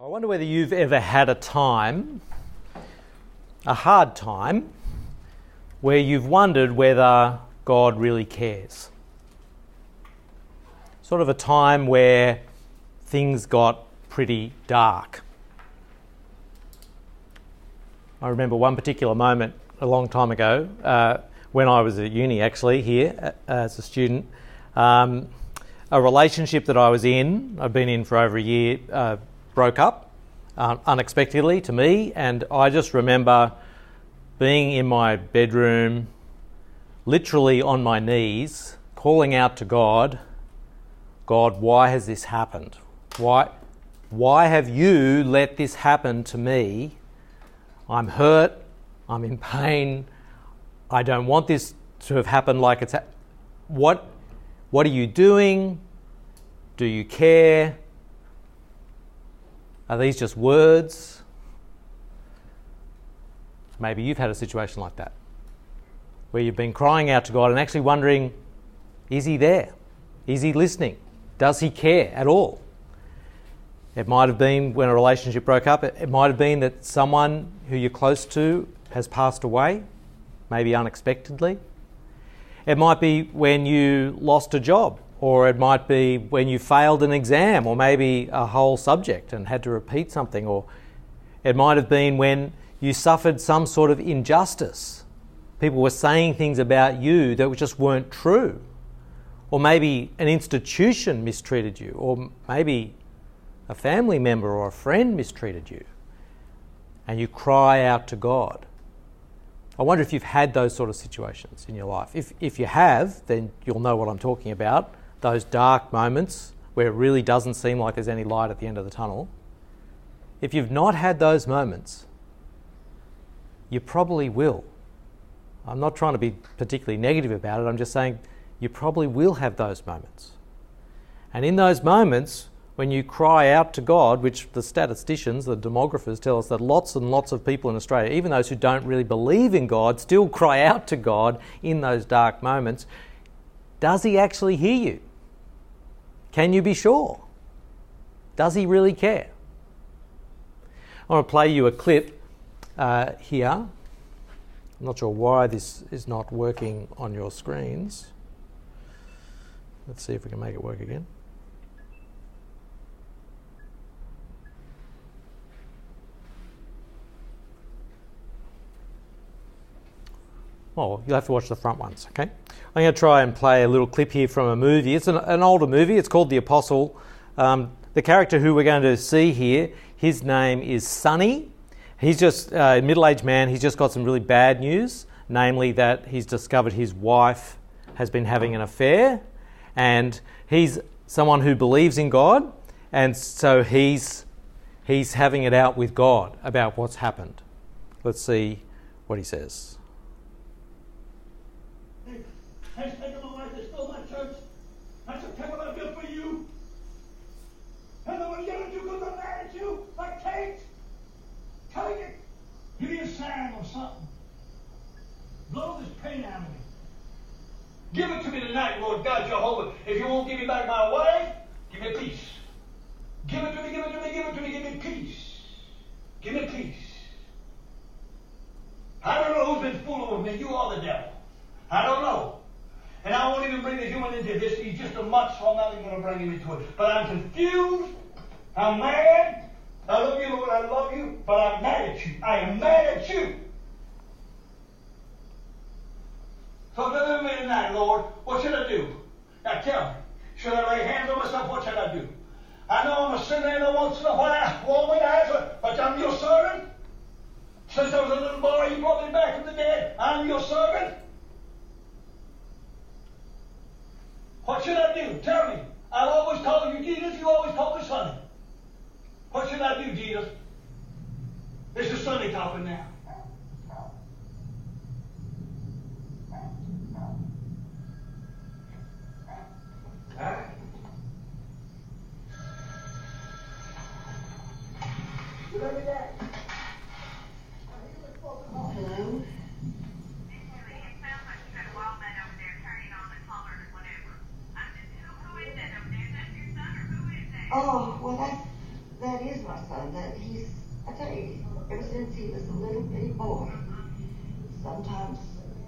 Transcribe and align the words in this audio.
I 0.00 0.06
wonder 0.06 0.28
whether 0.28 0.44
you've 0.44 0.72
ever 0.72 1.00
had 1.00 1.28
a 1.28 1.34
time, 1.34 2.20
a 3.66 3.74
hard 3.74 4.14
time, 4.14 4.68
where 5.80 5.98
you've 5.98 6.24
wondered 6.24 6.70
whether 6.70 7.40
God 7.64 7.98
really 7.98 8.24
cares. 8.24 8.90
Sort 11.02 11.20
of 11.20 11.28
a 11.28 11.34
time 11.34 11.88
where 11.88 12.42
things 13.06 13.44
got 13.46 13.86
pretty 14.08 14.52
dark. 14.68 15.24
I 18.22 18.28
remember 18.28 18.54
one 18.54 18.76
particular 18.76 19.16
moment 19.16 19.52
a 19.80 19.86
long 19.86 20.06
time 20.06 20.30
ago 20.30 20.68
uh, 20.84 21.16
when 21.50 21.66
I 21.66 21.80
was 21.80 21.98
at 21.98 22.12
uni, 22.12 22.40
actually, 22.40 22.82
here 22.82 23.16
uh, 23.20 23.52
as 23.52 23.76
a 23.80 23.82
student. 23.82 24.26
Um, 24.76 25.26
a 25.90 26.00
relationship 26.00 26.66
that 26.66 26.76
I 26.76 26.88
was 26.88 27.04
in, 27.04 27.58
I've 27.60 27.72
been 27.72 27.88
in 27.88 28.04
for 28.04 28.16
over 28.16 28.38
a 28.38 28.42
year, 28.42 28.78
uh, 28.92 29.16
broke 29.58 29.80
up 29.80 30.12
uh, 30.56 30.76
unexpectedly 30.86 31.60
to 31.60 31.72
me, 31.72 32.12
and 32.14 32.44
I 32.48 32.70
just 32.70 32.94
remember 32.94 33.50
being 34.38 34.70
in 34.70 34.86
my 34.86 35.16
bedroom, 35.16 36.06
literally 37.04 37.60
on 37.60 37.82
my 37.82 37.98
knees, 37.98 38.76
calling 38.94 39.34
out 39.34 39.56
to 39.56 39.64
God, 39.64 40.20
God, 41.26 41.60
why 41.60 41.88
has 41.88 42.06
this 42.06 42.22
happened? 42.22 42.78
Why, 43.16 43.50
why 44.10 44.46
have 44.46 44.68
you 44.68 45.24
let 45.24 45.56
this 45.56 45.74
happen 45.74 46.22
to 46.22 46.38
me? 46.38 46.92
I'm 47.90 48.06
hurt, 48.06 48.52
I'm 49.08 49.24
in 49.24 49.38
pain, 49.38 50.06
I 50.88 51.02
don't 51.02 51.26
want 51.26 51.48
this 51.48 51.74
to 52.06 52.14
have 52.14 52.26
happened 52.26 52.60
like 52.60 52.80
it's. 52.80 52.92
Ha- 52.92 53.02
what, 53.66 54.06
what 54.70 54.86
are 54.86 54.90
you 55.00 55.08
doing? 55.08 55.80
Do 56.76 56.84
you 56.84 57.04
care? 57.04 57.76
Are 59.88 59.96
these 59.96 60.18
just 60.18 60.36
words? 60.36 61.22
Maybe 63.78 64.02
you've 64.02 64.18
had 64.18 64.30
a 64.30 64.34
situation 64.34 64.80
like 64.80 64.96
that 64.96 65.12
where 66.30 66.42
you've 66.42 66.56
been 66.56 66.72
crying 66.72 67.10
out 67.10 67.24
to 67.26 67.32
God 67.32 67.50
and 67.50 67.58
actually 67.58 67.80
wondering 67.80 68.32
is 69.08 69.24
He 69.24 69.36
there? 69.36 69.72
Is 70.26 70.42
He 70.42 70.52
listening? 70.52 70.98
Does 71.38 71.60
He 71.60 71.70
care 71.70 72.12
at 72.14 72.26
all? 72.26 72.60
It 73.96 74.06
might 74.06 74.28
have 74.28 74.38
been 74.38 74.74
when 74.74 74.88
a 74.88 74.94
relationship 74.94 75.44
broke 75.44 75.66
up, 75.66 75.82
it 75.82 76.08
might 76.08 76.26
have 76.26 76.38
been 76.38 76.60
that 76.60 76.84
someone 76.84 77.50
who 77.68 77.76
you're 77.76 77.90
close 77.90 78.24
to 78.26 78.68
has 78.90 79.08
passed 79.08 79.44
away, 79.44 79.82
maybe 80.50 80.74
unexpectedly. 80.74 81.58
It 82.66 82.76
might 82.76 83.00
be 83.00 83.22
when 83.32 83.64
you 83.64 84.16
lost 84.20 84.52
a 84.54 84.60
job, 84.60 85.00
or 85.20 85.48
it 85.48 85.58
might 85.58 85.88
be 85.88 86.16
when 86.18 86.46
you 86.46 86.58
failed 86.58 87.02
an 87.02 87.12
exam, 87.12 87.66
or 87.66 87.74
maybe 87.74 88.28
a 88.32 88.46
whole 88.46 88.76
subject 88.76 89.32
and 89.32 89.48
had 89.48 89.62
to 89.64 89.70
repeat 89.70 90.12
something, 90.12 90.46
or 90.46 90.64
it 91.42 91.56
might 91.56 91.76
have 91.76 91.88
been 91.88 92.16
when 92.16 92.52
you 92.80 92.92
suffered 92.92 93.40
some 93.40 93.66
sort 93.66 93.90
of 93.90 93.98
injustice. 93.98 95.04
People 95.58 95.82
were 95.82 95.90
saying 95.90 96.34
things 96.34 96.60
about 96.60 97.00
you 97.00 97.34
that 97.34 97.52
just 97.56 97.78
weren't 97.80 98.12
true. 98.12 98.60
Or 99.50 99.58
maybe 99.58 100.12
an 100.18 100.28
institution 100.28 101.24
mistreated 101.24 101.80
you, 101.80 101.92
or 101.98 102.30
maybe 102.48 102.94
a 103.68 103.74
family 103.74 104.20
member 104.20 104.50
or 104.50 104.68
a 104.68 104.72
friend 104.72 105.16
mistreated 105.16 105.68
you. 105.70 105.84
And 107.08 107.18
you 107.18 107.26
cry 107.26 107.82
out 107.82 108.06
to 108.08 108.16
God. 108.16 108.66
I 109.78 109.82
wonder 109.82 110.02
if 110.02 110.12
you've 110.12 110.22
had 110.22 110.54
those 110.54 110.76
sort 110.76 110.90
of 110.90 110.96
situations 110.96 111.66
in 111.68 111.74
your 111.74 111.86
life. 111.86 112.10
If, 112.14 112.32
if 112.40 112.58
you 112.58 112.66
have, 112.66 113.24
then 113.26 113.50
you'll 113.64 113.80
know 113.80 113.96
what 113.96 114.08
I'm 114.08 114.18
talking 114.18 114.52
about 114.52 114.94
those 115.20 115.44
dark 115.44 115.92
moments 115.92 116.52
where 116.74 116.86
it 116.86 116.92
really 116.92 117.22
doesn't 117.22 117.54
seem 117.54 117.78
like 117.78 117.94
there's 117.94 118.08
any 118.08 118.24
light 118.24 118.50
at 118.50 118.60
the 118.60 118.66
end 118.66 118.78
of 118.78 118.84
the 118.84 118.90
tunnel. 118.90 119.28
If 120.40 120.54
you've 120.54 120.70
not 120.70 120.94
had 120.94 121.18
those 121.18 121.46
moments, 121.46 122.06
you 123.70 123.80
probably 123.80 124.28
will. 124.28 124.64
I'm 125.66 125.80
not 125.80 125.96
trying 125.96 126.14
to 126.14 126.18
be 126.18 126.30
particularly 126.56 126.96
negative 126.96 127.30
about 127.32 127.60
it, 127.60 127.64
I'm 127.64 127.76
just 127.76 127.92
saying 127.92 128.18
you 128.60 128.68
probably 128.68 129.06
will 129.06 129.34
have 129.34 129.56
those 129.56 129.84
moments. 129.86 130.32
And 131.34 131.44
in 131.44 131.56
those 131.56 131.82
moments, 131.82 132.48
when 132.76 132.90
you 132.90 133.02
cry 133.02 133.50
out 133.50 133.74
to 133.74 133.80
God, 133.80 134.22
which 134.22 134.48
the 134.52 134.62
statisticians, 134.62 135.44
the 135.44 135.56
demographers 135.56 136.20
tell 136.20 136.38
us 136.38 136.48
that 136.48 136.60
lots 136.60 136.94
and 136.94 137.10
lots 137.10 137.32
of 137.32 137.44
people 137.44 137.68
in 137.70 137.76
Australia, 137.76 138.12
even 138.12 138.30
those 138.30 138.48
who 138.48 138.54
don't 138.54 138.84
really 138.84 139.04
believe 139.04 139.52
in 139.52 139.66
God, 139.66 140.00
still 140.00 140.28
cry 140.40 140.62
out 140.62 140.86
to 140.86 140.96
God 140.96 141.40
in 141.62 141.80
those 141.80 142.04
dark 142.04 142.42
moments, 142.42 142.86
does 143.80 144.04
He 144.04 144.16
actually 144.16 144.56
hear 144.56 144.76
you? 144.76 145.00
Can 146.32 146.52
you 146.52 146.62
be 146.62 146.74
sure? 146.74 147.20
Does 148.36 148.54
He 148.54 148.66
really 148.66 148.92
care? 148.92 149.30
I 151.08 151.14
want 151.14 151.26
to 151.26 151.30
play 151.30 151.48
you 151.48 151.66
a 151.66 151.72
clip 151.72 152.20
uh, 152.76 153.12
here. 153.18 153.48
I'm 153.48 153.70
not 154.80 154.98
sure 154.98 155.08
why 155.08 155.46
this 155.46 155.82
is 155.90 156.06
not 156.06 156.32
working 156.32 156.86
on 156.96 157.14
your 157.14 157.30
screens. 157.30 158.08
Let's 159.86 160.02
see 160.02 160.12
if 160.12 160.24
we 160.24 160.30
can 160.30 160.38
make 160.38 160.54
it 160.54 160.62
work 160.62 160.80
again. 160.80 161.06
Oh, 170.78 171.02
you'll 171.08 171.16
have 171.16 171.26
to 171.26 171.32
watch 171.32 171.48
the 171.48 171.56
front 171.56 171.80
ones, 171.80 172.06
okay? 172.10 172.30
I'm 172.76 172.82
going 172.82 172.94
to 172.94 172.96
try 172.96 173.24
and 173.24 173.34
play 173.34 173.64
a 173.64 173.68
little 173.68 173.88
clip 173.88 174.12
here 174.12 174.28
from 174.28 174.46
a 174.46 174.54
movie. 174.54 174.94
It's 174.94 175.08
an, 175.08 175.16
an 175.16 175.42
older 175.42 175.66
movie. 175.66 175.96
It's 175.96 176.06
called 176.06 176.30
The 176.30 176.36
Apostle. 176.36 176.96
Um, 177.36 177.72
the 177.94 178.02
character 178.02 178.38
who 178.38 178.54
we're 178.54 178.62
going 178.62 178.82
to 178.82 178.96
see 178.96 179.32
here, 179.32 179.70
his 179.96 180.22
name 180.22 180.62
is 180.62 180.86
Sonny. 180.86 181.50
He's 181.98 182.16
just 182.16 182.52
uh, 182.52 182.76
a 182.78 182.80
middle 182.80 183.04
aged 183.04 183.24
man. 183.24 183.48
He's 183.48 183.60
just 183.60 183.76
got 183.76 183.90
some 183.90 184.04
really 184.04 184.20
bad 184.20 184.60
news, 184.60 185.06
namely 185.28 185.72
that 185.72 186.06
he's 186.06 186.24
discovered 186.24 186.74
his 186.74 186.94
wife 186.94 187.58
has 187.94 188.08
been 188.08 188.26
having 188.26 188.54
an 188.54 188.60
affair. 188.60 189.20
And 189.74 190.20
he's 190.48 190.78
someone 191.08 191.40
who 191.40 191.56
believes 191.56 191.98
in 191.98 192.08
God. 192.08 192.52
And 192.92 193.16
so 193.16 193.64
he's, 193.64 194.26
he's 194.84 195.14
having 195.14 195.42
it 195.42 195.52
out 195.52 195.76
with 195.76 195.92
God 195.92 196.36
about 196.44 196.78
what's 196.78 196.96
happened. 196.96 197.42
Let's 198.04 198.22
see 198.22 198.62
what 199.08 199.18
he 199.18 199.24
says. 199.24 199.77
Has 202.78 202.92
taken 202.98 203.20
my 203.22 203.32
wife 203.34 203.54
to 203.56 203.66
stole 203.66 203.88
my 203.88 204.00
church. 204.06 204.36
That's 205.06 205.24
a 205.24 205.28
terrible 205.30 205.60
I 205.62 205.74
feel 205.74 205.92
for 205.92 206.06
you. 206.06 206.48
And 208.06 208.22
I'm 208.22 208.30
gonna 208.30 208.70
do 208.70 208.80
because 208.80 209.02
I'm 209.02 209.16
mad 209.16 209.46
at 209.46 209.54
you. 209.54 209.86
I 209.98 210.08
can't. 210.22 210.58
Take 211.74 211.98
it. 211.98 212.16
Give 212.80 212.90
me 212.90 213.00
a 213.00 213.06
sign 213.06 213.52
or 213.58 213.64
something. 213.64 214.06
Blow 215.50 215.80
this 215.80 215.90
pain 216.02 216.24
out 216.24 216.36
of 216.36 216.42
me. 216.42 216.58
Give 217.94 218.10
it 218.10 218.22
to 218.22 218.30
me 218.30 218.40
tonight, 218.40 218.80
Lord 218.80 219.04
God 219.04 219.28
Jehovah. 219.28 219.72
If 219.86 219.98
you 219.98 220.06
won't 220.06 220.28
give 220.28 220.38
me 220.38 220.46
back 220.46 220.66
my 220.66 220.90
wife, 220.90 221.34
give 221.72 221.82
me 221.82 221.96
peace. 221.98 222.20
Give 223.26 223.42
it 223.42 223.56
to 223.56 223.62
me, 223.62 223.70
give 223.70 223.86
it 223.86 223.92
to 223.92 224.00
me, 224.00 224.12
give 224.12 224.26
it 224.26 224.34
to 224.34 224.40
me, 224.40 224.52
give 224.52 224.62
me 224.62 224.80
peace. 224.80 225.40
Give 226.20 226.34
me 226.34 226.46
peace. 226.46 226.84
I 229.02 229.22
don't 229.22 229.36
know 229.36 229.54
who's 229.54 229.72
been 229.72 229.84
fooling 229.84 230.22
with 230.22 230.32
me. 230.32 230.38
You 230.38 230.54
are 230.54 230.76
the 230.76 230.82
devil. 230.82 231.12
I 231.70 231.84
don't 231.84 232.02
know. 232.02 232.37
And 233.08 233.16
I 233.16 233.26
won't 233.28 233.48
even 233.48 233.62
bring 233.62 233.78
the 233.78 233.86
human 233.86 234.12
into 234.12 234.38
this. 234.38 234.58
He's 234.58 234.78
just 234.78 234.94
a 234.96 235.02
mutt, 235.02 235.34
so 235.38 235.48
I'm 235.48 235.56
not 235.56 235.72
even 235.72 235.84
going 235.84 235.96
to 235.96 236.02
bring 236.02 236.18
him 236.18 236.34
into 236.34 236.52
it. 236.52 236.76
But 236.76 236.94
I'm 236.94 237.06
confused. 237.06 237.94
I'm 238.54 238.80
mad. 238.80 239.48
I 239.88 240.02
love 240.02 240.20
you, 240.20 240.28
Lord. 240.28 240.50
I 240.50 240.68
love 240.68 240.94
you. 240.94 241.22
But 241.24 241.38
I'm 241.38 241.62
mad 241.62 241.88
at 241.88 242.06
you. 242.06 242.16
I 242.22 242.40
am 242.40 242.60
mad 242.60 242.98
at 242.98 243.08
you. 243.08 243.36
So 246.76 246.90
deliver 246.90 247.22
me 247.22 247.30
tonight, 247.38 247.72
Lord. 247.72 248.04
What 248.24 248.42
should 248.42 248.52
I 248.52 248.68
do? 248.68 248.88
Now 249.42 249.62
tell 249.62 249.84
me. 249.88 249.96
Should 250.36 250.52
I 250.52 250.70
lay 250.70 250.84
hands 250.84 251.08
on 251.08 251.18
myself? 251.18 251.48
What 251.48 251.64
should 251.64 251.78
I 251.78 251.94
do? 251.94 252.06
I 252.68 252.84
know 252.84 253.06
I'm 253.06 253.14
a 253.14 253.24
sinner 253.24 253.48
and 253.48 253.64
I 253.64 253.70
once 253.74 254.00
in 254.00 254.04
a 254.04 254.14
while, 254.14 254.90
way 254.90 254.98
to 254.98 255.56
but 255.62 255.80
I'm 255.80 255.98
your 255.98 256.12
servant. 256.12 256.68
Since 257.68 257.94
I 257.94 258.02
was 258.02 258.18
a 258.18 258.20
little 258.20 258.40
boy, 258.42 258.66
you 258.70 258.82
brought 258.82 259.06
me 259.06 259.12
back 259.12 259.36
from 259.36 259.46
the 259.46 259.52
dead. 259.52 259.96
I'm 259.98 260.28
your 260.28 260.42
servant. 260.42 261.07
What 264.48 264.64
should 264.64 264.78
I 264.78 264.94
do? 264.94 265.20
Tell 265.22 265.54
me. 265.54 265.60
I've 265.92 266.08
always 266.08 266.40
told 266.40 266.72
you, 266.72 266.82
Jesus. 266.82 267.20
You 267.20 267.28
always 267.28 267.54
told 267.54 267.78
me 267.78 267.84
Sonny. 267.86 268.18
What 269.30 269.46
should 269.46 269.60
I 269.60 269.84
do, 269.84 269.92
Jesus? 269.94 270.24
This 271.74 271.92
is 271.92 272.02
Sonny 272.02 272.32
talking 272.32 272.64
now. 272.64 272.86
Huh? 280.16 280.42
Remember 285.52 285.84
that? 285.84 286.14
Hello? 288.54 289.22
Oh, 297.50 297.98
well, 298.02 298.16
that's, 298.18 298.46
that 299.00 299.22
is 299.22 299.42
my 299.42 299.56
son. 299.56 299.78
son 299.78 299.92
that 299.94 300.16
he's, 300.16 300.46
I 300.86 300.92
tell 300.92 301.12
you, 301.12 301.44
ever 301.70 301.82
since 301.82 302.14
he 302.14 302.28
was 302.28 302.42
a 302.48 302.52
little 302.52 302.82
bitty 302.82 303.08
boy, 303.08 303.48
sometimes 304.62 305.18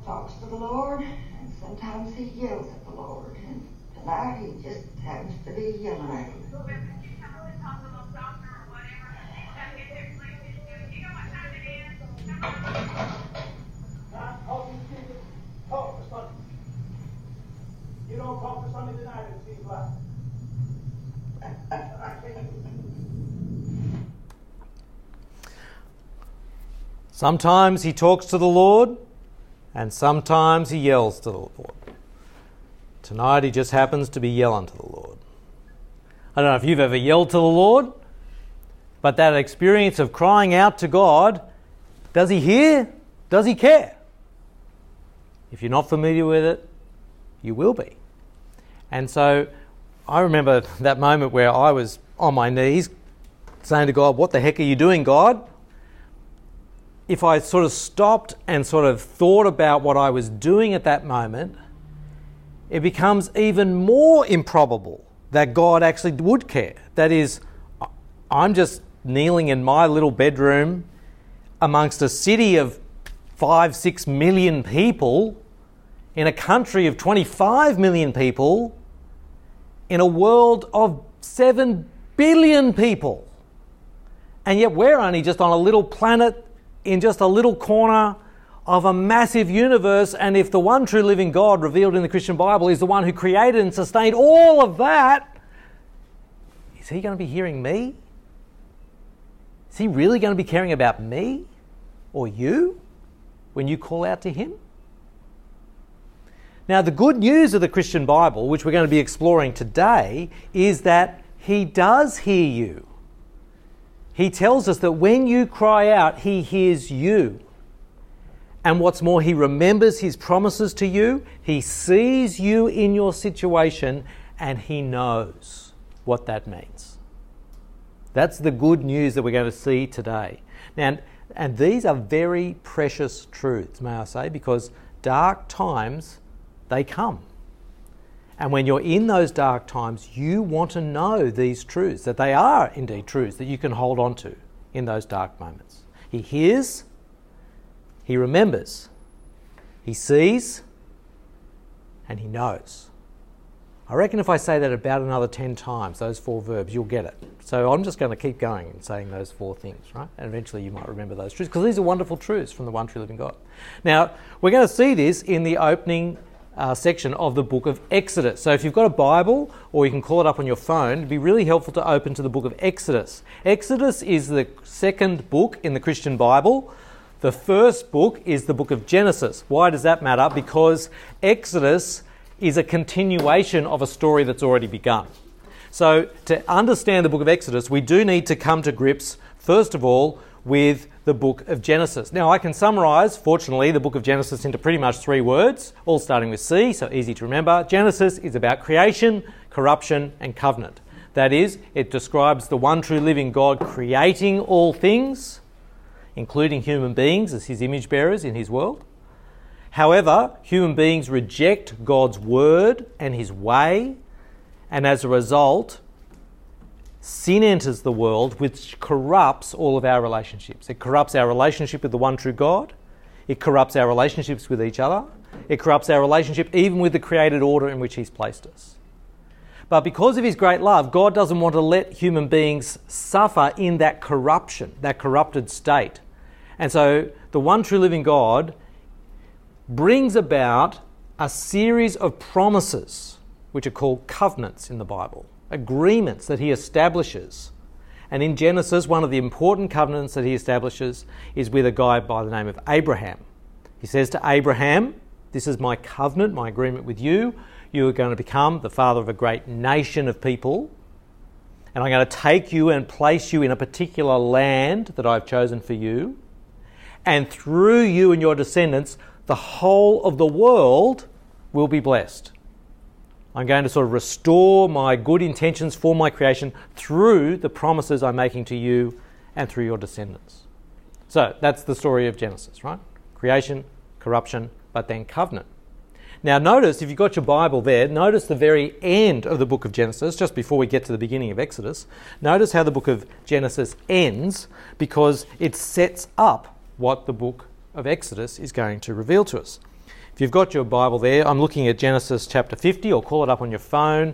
talks 0.04 0.34
to 0.40 0.46
the 0.46 0.56
Lord, 0.56 1.00
and 1.00 1.52
sometimes 1.60 2.09
he 2.20 2.42
yells 2.42 2.66
at 2.68 2.84
the 2.84 2.90
Lord. 2.90 3.34
And 3.48 3.66
tonight 3.98 4.38
he 4.40 4.62
just 4.62 4.84
happens 5.02 5.32
to 5.46 5.52
be 5.52 5.78
yelling 5.82 6.10
at 6.10 6.26
him. 6.26 6.36
Not 14.12 14.66
to 14.66 14.72
you, 14.72 15.06
talk. 15.68 16.32
You 18.10 18.16
don't 18.16 18.40
talk 18.40 18.66
to 18.66 18.72
Sonny 18.72 18.98
tonight, 18.98 19.26
it 19.30 19.40
seems 19.46 19.66
like. 19.66 19.88
Sometimes 27.12 27.82
he 27.82 27.92
talks 27.92 28.26
to 28.26 28.38
the 28.38 28.46
Lord, 28.46 28.96
and 29.74 29.92
sometimes 29.92 30.70
he 30.70 30.78
yells 30.78 31.20
to 31.20 31.30
the 31.30 31.38
Lord. 31.38 31.79
Tonight 33.10 33.42
he 33.42 33.50
just 33.50 33.72
happens 33.72 34.08
to 34.10 34.20
be 34.20 34.28
yelling 34.28 34.66
to 34.66 34.76
the 34.76 34.86
Lord. 34.86 35.18
I 36.36 36.42
don't 36.42 36.52
know 36.52 36.54
if 36.54 36.62
you've 36.62 36.78
ever 36.78 36.94
yelled 36.94 37.30
to 37.30 37.38
the 37.38 37.42
Lord, 37.42 37.92
but 39.02 39.16
that 39.16 39.34
experience 39.34 39.98
of 39.98 40.12
crying 40.12 40.54
out 40.54 40.78
to 40.78 40.86
God, 40.86 41.42
does 42.12 42.30
he 42.30 42.38
hear? 42.38 42.88
Does 43.28 43.46
he 43.46 43.56
care? 43.56 43.96
If 45.50 45.60
you're 45.60 45.72
not 45.72 45.88
familiar 45.88 46.24
with 46.24 46.44
it, 46.44 46.68
you 47.42 47.52
will 47.52 47.74
be. 47.74 47.96
And 48.92 49.10
so 49.10 49.48
I 50.06 50.20
remember 50.20 50.60
that 50.78 51.00
moment 51.00 51.32
where 51.32 51.50
I 51.50 51.72
was 51.72 51.98
on 52.16 52.34
my 52.34 52.48
knees 52.48 52.90
saying 53.64 53.88
to 53.88 53.92
God, 53.92 54.16
What 54.16 54.30
the 54.30 54.38
heck 54.38 54.60
are 54.60 54.62
you 54.62 54.76
doing, 54.76 55.02
God? 55.02 55.42
If 57.08 57.24
I 57.24 57.40
sort 57.40 57.64
of 57.64 57.72
stopped 57.72 58.36
and 58.46 58.64
sort 58.64 58.84
of 58.84 59.00
thought 59.00 59.48
about 59.48 59.82
what 59.82 59.96
I 59.96 60.10
was 60.10 60.28
doing 60.28 60.74
at 60.74 60.84
that 60.84 61.04
moment, 61.04 61.56
it 62.70 62.80
becomes 62.80 63.30
even 63.34 63.74
more 63.74 64.26
improbable 64.26 65.04
that 65.32 65.54
God 65.54 65.82
actually 65.82 66.12
would 66.12 66.48
care. 66.48 66.74
That 66.94 67.12
is, 67.12 67.40
I'm 68.30 68.54
just 68.54 68.82
kneeling 69.04 69.48
in 69.48 69.62
my 69.64 69.86
little 69.86 70.10
bedroom 70.10 70.84
amongst 71.60 72.00
a 72.00 72.08
city 72.08 72.56
of 72.56 72.78
five, 73.36 73.74
six 73.74 74.06
million 74.06 74.62
people, 74.62 75.36
in 76.14 76.26
a 76.26 76.32
country 76.32 76.86
of 76.86 76.96
25 76.96 77.78
million 77.78 78.12
people, 78.12 78.76
in 79.88 80.00
a 80.00 80.06
world 80.06 80.68
of 80.72 81.02
7 81.20 81.88
billion 82.16 82.72
people. 82.72 83.26
And 84.46 84.58
yet 84.58 84.72
we're 84.72 84.98
only 84.98 85.22
just 85.22 85.40
on 85.40 85.50
a 85.50 85.56
little 85.56 85.82
planet 85.82 86.46
in 86.84 87.00
just 87.00 87.20
a 87.20 87.26
little 87.26 87.54
corner 87.54 88.16
of 88.70 88.84
a 88.84 88.92
massive 88.92 89.50
universe. 89.50 90.14
And 90.14 90.36
if 90.36 90.52
the 90.52 90.60
one 90.60 90.86
true 90.86 91.02
living 91.02 91.32
God 91.32 91.60
revealed 91.60 91.96
in 91.96 92.02
the 92.02 92.08
Christian 92.08 92.36
Bible 92.36 92.68
is 92.68 92.78
the 92.78 92.86
one 92.86 93.02
who 93.02 93.12
created 93.12 93.60
and 93.60 93.74
sustained 93.74 94.14
all 94.14 94.62
of 94.62 94.76
that, 94.76 95.36
is 96.78 96.88
he 96.88 97.00
going 97.00 97.12
to 97.12 97.18
be 97.18 97.26
hearing 97.26 97.60
me? 97.60 97.96
Is 99.72 99.76
he 99.76 99.88
really 99.88 100.20
going 100.20 100.30
to 100.30 100.36
be 100.36 100.48
caring 100.48 100.70
about 100.70 101.02
me 101.02 101.46
or 102.12 102.28
you 102.28 102.80
when 103.54 103.66
you 103.66 103.76
call 103.76 104.04
out 104.04 104.22
to 104.22 104.30
him? 104.30 104.52
Now, 106.68 106.80
the 106.80 106.92
good 106.92 107.16
news 107.16 107.54
of 107.54 107.60
the 107.60 107.68
Christian 107.68 108.06
Bible, 108.06 108.48
which 108.48 108.64
we're 108.64 108.70
going 108.70 108.86
to 108.86 108.90
be 108.90 109.00
exploring 109.00 109.52
today, 109.52 110.30
is 110.54 110.82
that 110.82 111.24
he 111.38 111.64
does 111.64 112.18
hear 112.18 112.46
you. 112.46 112.86
He 114.12 114.30
tells 114.30 114.68
us 114.68 114.78
that 114.78 114.92
when 114.92 115.26
you 115.26 115.44
cry 115.46 115.88
out, 115.88 116.20
he 116.20 116.42
hears 116.42 116.88
you. 116.92 117.40
And 118.64 118.78
what's 118.78 119.00
more, 119.00 119.22
he 119.22 119.32
remembers 119.32 120.00
his 120.00 120.16
promises 120.16 120.74
to 120.74 120.86
you, 120.86 121.24
he 121.42 121.60
sees 121.60 122.38
you 122.38 122.66
in 122.66 122.94
your 122.94 123.12
situation, 123.12 124.04
and 124.38 124.58
he 124.58 124.82
knows 124.82 125.72
what 126.04 126.26
that 126.26 126.46
means. 126.46 126.98
That's 128.12 128.38
the 128.38 128.50
good 128.50 128.84
news 128.84 129.14
that 129.14 129.22
we're 129.22 129.30
going 129.30 129.50
to 129.50 129.56
see 129.56 129.86
today. 129.86 130.42
Now, 130.76 130.98
and 131.36 131.56
these 131.56 131.84
are 131.84 131.94
very 131.94 132.56
precious 132.62 133.26
truths, 133.30 133.80
may 133.80 133.92
I 133.92 134.04
say, 134.04 134.28
because 134.28 134.70
dark 135.00 135.48
times, 135.48 136.18
they 136.68 136.84
come. 136.84 137.20
And 138.38 138.50
when 138.52 138.66
you're 138.66 138.80
in 138.80 139.06
those 139.06 139.30
dark 139.30 139.66
times, 139.66 140.16
you 140.16 140.42
want 140.42 140.70
to 140.72 140.80
know 140.80 141.30
these 141.30 141.62
truths, 141.62 142.04
that 142.04 142.16
they 142.16 142.34
are 142.34 142.72
indeed 142.74 143.06
truths 143.06 143.36
that 143.36 143.44
you 143.44 143.58
can 143.58 143.72
hold 143.72 143.98
on 143.98 144.14
to 144.16 144.34
in 144.72 144.86
those 144.86 145.04
dark 145.04 145.38
moments. 145.38 145.84
He 146.08 146.22
hears, 146.22 146.84
he 148.10 148.16
remembers, 148.16 148.88
he 149.84 149.94
sees, 149.94 150.62
and 152.08 152.18
he 152.18 152.26
knows. 152.26 152.90
I 153.88 153.94
reckon 153.94 154.18
if 154.18 154.28
I 154.28 154.36
say 154.36 154.58
that 154.58 154.72
about 154.72 155.00
another 155.00 155.28
10 155.28 155.54
times, 155.54 156.00
those 156.00 156.18
four 156.18 156.42
verbs, 156.42 156.74
you'll 156.74 156.82
get 156.82 157.04
it. 157.04 157.14
So 157.44 157.72
I'm 157.72 157.84
just 157.84 158.00
going 158.00 158.10
to 158.10 158.16
keep 158.16 158.40
going 158.40 158.68
and 158.70 158.84
saying 158.84 159.12
those 159.12 159.30
four 159.30 159.54
things, 159.54 159.94
right? 159.94 160.08
And 160.18 160.26
eventually 160.26 160.64
you 160.64 160.72
might 160.72 160.88
remember 160.88 161.14
those 161.14 161.32
truths 161.32 161.48
because 161.48 161.64
these 161.64 161.78
are 161.78 161.82
wonderful 161.82 162.16
truths 162.16 162.50
from 162.50 162.64
the 162.64 162.72
one 162.72 162.88
true 162.88 163.00
living 163.00 163.16
God. 163.16 163.36
Now, 163.84 164.10
we're 164.40 164.50
going 164.50 164.66
to 164.66 164.74
see 164.74 164.94
this 164.94 165.22
in 165.22 165.44
the 165.44 165.58
opening 165.58 166.18
uh, 166.56 166.74
section 166.74 167.14
of 167.14 167.36
the 167.36 167.44
book 167.44 167.66
of 167.66 167.80
Exodus. 167.92 168.42
So 168.42 168.50
if 168.50 168.64
you've 168.64 168.72
got 168.72 168.86
a 168.86 168.90
Bible 168.90 169.54
or 169.70 169.86
you 169.86 169.92
can 169.92 170.02
call 170.02 170.20
it 170.20 170.26
up 170.26 170.40
on 170.40 170.46
your 170.46 170.56
phone, 170.56 170.98
it'd 170.98 171.08
be 171.08 171.18
really 171.18 171.44
helpful 171.44 171.72
to 171.74 171.88
open 171.88 172.12
to 172.14 172.22
the 172.22 172.28
book 172.28 172.44
of 172.44 172.56
Exodus. 172.58 173.22
Exodus 173.44 174.02
is 174.02 174.26
the 174.26 174.48
second 174.64 175.30
book 175.30 175.60
in 175.62 175.74
the 175.74 175.80
Christian 175.80 176.16
Bible. 176.16 176.74
The 177.20 177.32
first 177.32 177.90
book 177.90 178.22
is 178.24 178.46
the 178.46 178.54
book 178.54 178.70
of 178.70 178.86
Genesis. 178.86 179.44
Why 179.48 179.68
does 179.68 179.82
that 179.82 180.02
matter? 180.02 180.30
Because 180.34 180.88
Exodus 181.22 182.02
is 182.40 182.56
a 182.56 182.62
continuation 182.62 183.66
of 183.66 183.82
a 183.82 183.86
story 183.86 184.24
that's 184.24 184.42
already 184.42 184.66
begun. 184.66 185.06
So, 185.70 186.08
to 186.24 186.42
understand 186.50 187.04
the 187.04 187.10
book 187.10 187.20
of 187.20 187.28
Exodus, 187.28 187.68
we 187.68 187.82
do 187.82 188.06
need 188.06 188.24
to 188.26 188.36
come 188.36 188.62
to 188.62 188.72
grips, 188.72 189.18
first 189.38 189.74
of 189.74 189.84
all, 189.84 190.18
with 190.46 190.86
the 191.04 191.12
book 191.12 191.46
of 191.46 191.60
Genesis. 191.60 192.10
Now, 192.10 192.32
I 192.32 192.38
can 192.38 192.54
summarize, 192.54 193.18
fortunately, 193.18 193.70
the 193.70 193.80
book 193.80 193.96
of 193.96 194.02
Genesis 194.02 194.46
into 194.46 194.56
pretty 194.56 194.78
much 194.78 194.96
three 194.96 195.20
words, 195.20 195.74
all 195.84 195.98
starting 195.98 196.30
with 196.30 196.40
C, 196.40 196.72
so 196.72 196.88
easy 196.90 197.12
to 197.12 197.24
remember. 197.24 197.64
Genesis 197.68 198.16
is 198.16 198.34
about 198.34 198.60
creation, 198.60 199.22
corruption, 199.50 200.14
and 200.20 200.34
covenant. 200.34 200.80
That 201.12 201.34
is, 201.34 201.58
it 201.74 201.90
describes 201.90 202.48
the 202.48 202.56
one 202.56 202.80
true 202.80 203.00
living 203.00 203.30
God 203.30 203.60
creating 203.60 204.40
all 204.40 204.72
things, 204.72 205.39
including 206.16 206.62
human 206.62 206.94
beings 206.94 207.32
as 207.32 207.46
his 207.46 207.62
image 207.62 207.88
bearers 207.88 208.24
in 208.24 208.34
his 208.34 208.50
world. 208.50 208.84
However, 209.70 210.36
human 210.42 210.74
beings 210.74 211.08
reject 211.08 211.84
God's 211.84 212.18
word 212.18 212.86
and 212.98 213.14
his 213.14 213.32
way, 213.32 213.96
and 214.70 214.86
as 214.86 215.04
a 215.04 215.08
result, 215.08 215.80
sin 217.00 217.42
enters 217.42 217.82
the 217.82 217.92
world, 217.92 218.40
which 218.40 218.78
corrupts 218.80 219.54
all 219.54 219.78
of 219.78 219.84
our 219.84 220.02
relationships. 220.02 220.68
It 220.68 220.78
corrupts 220.78 221.14
our 221.14 221.28
relationship 221.28 221.82
with 221.82 221.92
the 221.92 221.98
one 221.98 222.16
true 222.16 222.32
God, 222.32 222.72
it 223.28 223.38
corrupts 223.38 223.76
our 223.76 223.86
relationships 223.86 224.48
with 224.48 224.60
each 224.60 224.80
other, 224.80 225.04
it 225.48 225.58
corrupts 225.58 225.88
our 225.88 226.00
relationship 226.00 226.54
even 226.54 226.80
with 226.80 226.92
the 226.92 226.98
created 226.98 227.42
order 227.42 227.68
in 227.68 227.78
which 227.78 227.94
he's 227.94 228.10
placed 228.10 228.46
us. 228.46 228.76
But 229.70 229.82
because 229.82 230.18
of 230.18 230.24
his 230.24 230.34
great 230.34 230.60
love, 230.60 230.90
God 230.90 231.14
doesn't 231.14 231.38
want 231.38 231.52
to 231.52 231.60
let 231.60 231.92
human 231.92 232.26
beings 232.26 232.80
suffer 232.88 233.52
in 233.56 233.78
that 233.78 234.00
corruption, 234.00 234.74
that 234.80 234.98
corrupted 234.98 235.48
state. 235.48 236.00
And 236.58 236.70
so 236.72 237.08
the 237.30 237.40
one 237.40 237.62
true 237.62 237.78
living 237.78 238.02
God 238.02 238.52
brings 239.68 240.16
about 240.16 240.80
a 241.20 241.28
series 241.28 241.94
of 241.94 242.18
promises, 242.18 243.18
which 243.52 243.64
are 243.64 243.70
called 243.70 244.08
covenants 244.08 244.70
in 244.70 244.78
the 244.78 244.84
Bible, 244.84 245.24
agreements 245.50 246.26
that 246.26 246.40
he 246.40 246.50
establishes. 246.50 247.52
And 248.10 248.24
in 248.24 248.34
Genesis, 248.34 248.88
one 248.88 249.04
of 249.04 249.12
the 249.12 249.18
important 249.18 249.70
covenants 249.70 250.14
that 250.14 250.24
he 250.24 250.34
establishes 250.34 251.06
is 251.36 251.48
with 251.48 251.64
a 251.64 251.70
guy 251.70 252.00
by 252.00 252.24
the 252.24 252.30
name 252.30 252.48
of 252.48 252.58
Abraham. 252.68 253.18
He 253.80 253.86
says 253.86 254.10
to 254.10 254.20
Abraham, 254.24 254.96
This 255.30 255.46
is 255.46 255.60
my 255.60 255.76
covenant, 255.76 256.34
my 256.34 256.48
agreement 256.48 256.84
with 256.84 257.00
you. 257.00 257.34
You 257.72 257.86
are 257.88 257.92
going 257.92 258.10
to 258.10 258.16
become 258.16 258.60
the 258.60 258.70
father 258.70 259.00
of 259.00 259.08
a 259.08 259.12
great 259.12 259.46
nation 259.46 260.08
of 260.08 260.20
people. 260.20 260.70
And 261.74 261.84
I'm 261.84 261.90
going 261.90 262.04
to 262.04 262.16
take 262.16 262.52
you 262.52 262.70
and 262.70 262.88
place 262.88 263.32
you 263.32 263.42
in 263.42 263.50
a 263.50 263.56
particular 263.56 264.18
land 264.18 264.88
that 264.96 265.06
I've 265.06 265.24
chosen 265.24 265.60
for 265.60 265.74
you. 265.74 266.18
And 267.06 267.30
through 267.30 267.82
you 267.82 268.12
and 268.12 268.20
your 268.20 268.34
descendants, 268.34 268.98
the 269.26 269.36
whole 269.36 270.02
of 270.04 270.18
the 270.18 270.26
world 270.26 271.06
will 271.52 271.68
be 271.68 271.80
blessed. 271.80 272.32
I'm 273.34 273.46
going 273.46 273.62
to 273.62 273.68
sort 273.68 273.86
of 273.86 273.92
restore 273.92 274.68
my 274.68 274.96
good 274.96 275.22
intentions 275.22 275.76
for 275.76 275.94
my 275.94 276.10
creation 276.10 276.52
through 276.74 277.36
the 277.36 277.48
promises 277.48 278.02
I'm 278.02 278.16
making 278.16 278.46
to 278.46 278.56
you 278.56 279.00
and 279.36 279.48
through 279.48 279.64
your 279.64 279.78
descendants. 279.78 280.42
So 281.06 281.36
that's 281.40 281.62
the 281.62 281.76
story 281.76 282.08
of 282.08 282.16
Genesis, 282.16 282.64
right? 282.64 282.80
Creation, 283.14 283.64
corruption, 284.00 284.50
but 284.72 284.88
then 284.88 285.04
covenant. 285.04 285.46
Now, 286.22 286.38
notice 286.38 286.82
if 286.82 286.90
you've 286.90 286.98
got 286.98 287.16
your 287.16 287.24
Bible 287.24 287.62
there, 287.62 287.88
notice 287.88 288.26
the 288.26 288.34
very 288.34 288.74
end 288.82 289.26
of 289.26 289.38
the 289.38 289.46
book 289.46 289.64
of 289.64 289.72
Genesis, 289.72 290.16
just 290.16 290.34
before 290.34 290.58
we 290.58 290.66
get 290.66 290.84
to 290.84 290.92
the 290.92 290.98
beginning 290.98 291.30
of 291.30 291.38
Exodus. 291.38 291.86
Notice 292.20 292.52
how 292.52 292.62
the 292.62 292.70
book 292.70 292.88
of 292.88 293.06
Genesis 293.24 293.74
ends 293.88 294.46
because 294.76 295.24
it 295.38 295.56
sets 295.56 296.08
up 296.18 296.58
what 296.76 297.06
the 297.06 297.14
book 297.14 297.46
of 297.74 297.86
Exodus 297.86 298.38
is 298.38 298.52
going 298.52 298.80
to 298.80 298.92
reveal 298.92 299.24
to 299.24 299.40
us. 299.40 299.60
If 300.12 300.20
you've 300.20 300.30
got 300.30 300.52
your 300.52 300.64
Bible 300.64 300.98
there, 300.98 301.26
I'm 301.26 301.40
looking 301.40 301.66
at 301.68 301.78
Genesis 301.78 302.26
chapter 302.26 302.54
50, 302.54 302.92
or 302.92 303.02
call 303.02 303.22
it 303.22 303.30
up 303.30 303.40
on 303.40 303.50
your 303.50 303.58
phone. 303.58 304.08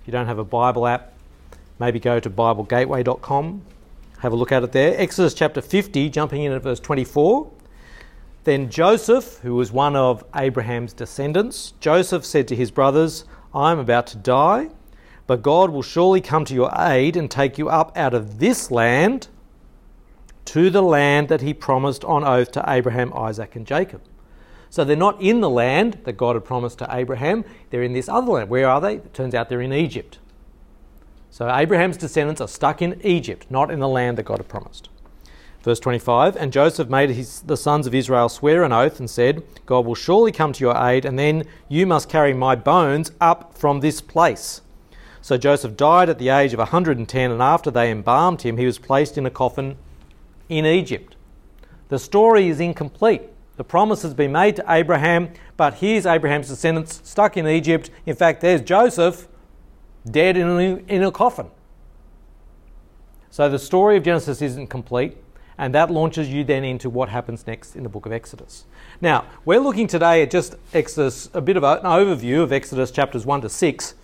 If 0.00 0.06
you 0.06 0.12
don't 0.12 0.28
have 0.28 0.38
a 0.38 0.44
Bible 0.44 0.86
app, 0.86 1.12
maybe 1.78 2.00
go 2.00 2.18
to 2.20 2.30
BibleGateway.com, 2.30 3.62
have 4.20 4.32
a 4.32 4.36
look 4.36 4.50
at 4.50 4.62
it 4.62 4.72
there. 4.72 4.98
Exodus 4.98 5.34
chapter 5.34 5.60
50, 5.60 6.08
jumping 6.08 6.42
in 6.42 6.52
at 6.52 6.62
verse 6.62 6.80
24. 6.80 7.50
Then 8.50 8.68
Joseph, 8.68 9.38
who 9.42 9.54
was 9.54 9.70
one 9.70 9.94
of 9.94 10.24
Abraham's 10.34 10.92
descendants, 10.92 11.72
Joseph 11.78 12.24
said 12.24 12.48
to 12.48 12.56
his 12.56 12.72
brothers, 12.72 13.24
I 13.54 13.70
am 13.70 13.78
about 13.78 14.08
to 14.08 14.16
die, 14.16 14.70
but 15.28 15.40
God 15.40 15.70
will 15.70 15.84
surely 15.84 16.20
come 16.20 16.44
to 16.46 16.54
your 16.54 16.72
aid 16.76 17.16
and 17.16 17.30
take 17.30 17.58
you 17.58 17.68
up 17.68 17.96
out 17.96 18.12
of 18.12 18.40
this 18.40 18.72
land 18.72 19.28
to 20.46 20.68
the 20.68 20.82
land 20.82 21.28
that 21.28 21.42
he 21.42 21.54
promised 21.54 22.04
on 22.04 22.24
oath 22.24 22.50
to 22.50 22.64
Abraham, 22.66 23.12
Isaac, 23.12 23.54
and 23.54 23.64
Jacob. 23.64 24.02
So 24.68 24.82
they're 24.82 24.96
not 24.96 25.22
in 25.22 25.40
the 25.40 25.48
land 25.48 26.00
that 26.02 26.16
God 26.16 26.34
had 26.34 26.44
promised 26.44 26.78
to 26.78 26.88
Abraham, 26.90 27.44
they're 27.70 27.84
in 27.84 27.92
this 27.92 28.08
other 28.08 28.32
land. 28.32 28.50
Where 28.50 28.68
are 28.68 28.80
they? 28.80 28.96
It 28.96 29.14
turns 29.14 29.32
out 29.32 29.48
they're 29.48 29.60
in 29.60 29.72
Egypt. 29.72 30.18
So 31.30 31.48
Abraham's 31.54 31.96
descendants 31.96 32.40
are 32.40 32.48
stuck 32.48 32.82
in 32.82 33.00
Egypt, 33.06 33.46
not 33.48 33.70
in 33.70 33.78
the 33.78 33.86
land 33.86 34.18
that 34.18 34.24
God 34.24 34.38
had 34.38 34.48
promised. 34.48 34.88
Verse 35.62 35.80
25 35.80 36.36
And 36.36 36.52
Joseph 36.52 36.88
made 36.88 37.10
his, 37.10 37.40
the 37.42 37.56
sons 37.56 37.86
of 37.86 37.94
Israel 37.94 38.28
swear 38.28 38.64
an 38.64 38.72
oath 38.72 38.98
and 38.98 39.08
said, 39.08 39.42
God 39.66 39.86
will 39.86 39.94
surely 39.94 40.32
come 40.32 40.52
to 40.52 40.64
your 40.64 40.76
aid, 40.76 41.04
and 41.04 41.18
then 41.18 41.44
you 41.68 41.86
must 41.86 42.08
carry 42.08 42.32
my 42.32 42.54
bones 42.54 43.12
up 43.20 43.56
from 43.56 43.80
this 43.80 44.00
place. 44.00 44.62
So 45.22 45.36
Joseph 45.36 45.76
died 45.76 46.08
at 46.08 46.18
the 46.18 46.30
age 46.30 46.52
of 46.54 46.58
110, 46.58 47.30
and 47.30 47.42
after 47.42 47.70
they 47.70 47.90
embalmed 47.90 48.42
him, 48.42 48.56
he 48.56 48.66
was 48.66 48.78
placed 48.78 49.18
in 49.18 49.26
a 49.26 49.30
coffin 49.30 49.76
in 50.48 50.64
Egypt. 50.64 51.16
The 51.88 51.98
story 51.98 52.48
is 52.48 52.58
incomplete. 52.58 53.22
The 53.56 53.64
promise 53.64 54.00
has 54.02 54.14
been 54.14 54.32
made 54.32 54.56
to 54.56 54.64
Abraham, 54.66 55.30
but 55.58 55.74
here's 55.74 56.06
Abraham's 56.06 56.48
descendants 56.48 57.02
stuck 57.04 57.36
in 57.36 57.46
Egypt. 57.46 57.90
In 58.06 58.16
fact, 58.16 58.40
there's 58.40 58.62
Joseph 58.62 59.28
dead 60.10 60.38
in 60.38 60.48
a, 60.48 60.76
in 60.90 61.02
a 61.02 61.12
coffin. 61.12 61.48
So 63.28 63.50
the 63.50 63.58
story 63.58 63.98
of 63.98 64.02
Genesis 64.02 64.40
isn't 64.40 64.68
complete 64.68 65.18
and 65.60 65.74
that 65.74 65.90
launches 65.90 66.30
you 66.30 66.42
then 66.42 66.64
into 66.64 66.88
what 66.88 67.10
happens 67.10 67.46
next 67.46 67.76
in 67.76 67.82
the 67.82 67.88
book 67.90 68.06
of 68.06 68.12
Exodus. 68.12 68.64
Now, 69.02 69.26
we're 69.44 69.60
looking 69.60 69.86
today 69.86 70.22
at 70.22 70.30
just 70.30 70.54
Exodus, 70.72 71.28
a 71.34 71.42
bit 71.42 71.58
of 71.58 71.62
an 71.62 71.80
overview 71.80 72.42
of 72.42 72.50
Exodus 72.50 72.90
chapters 72.90 73.26
1 73.26 73.42
to 73.42 73.50
6, 73.50 73.94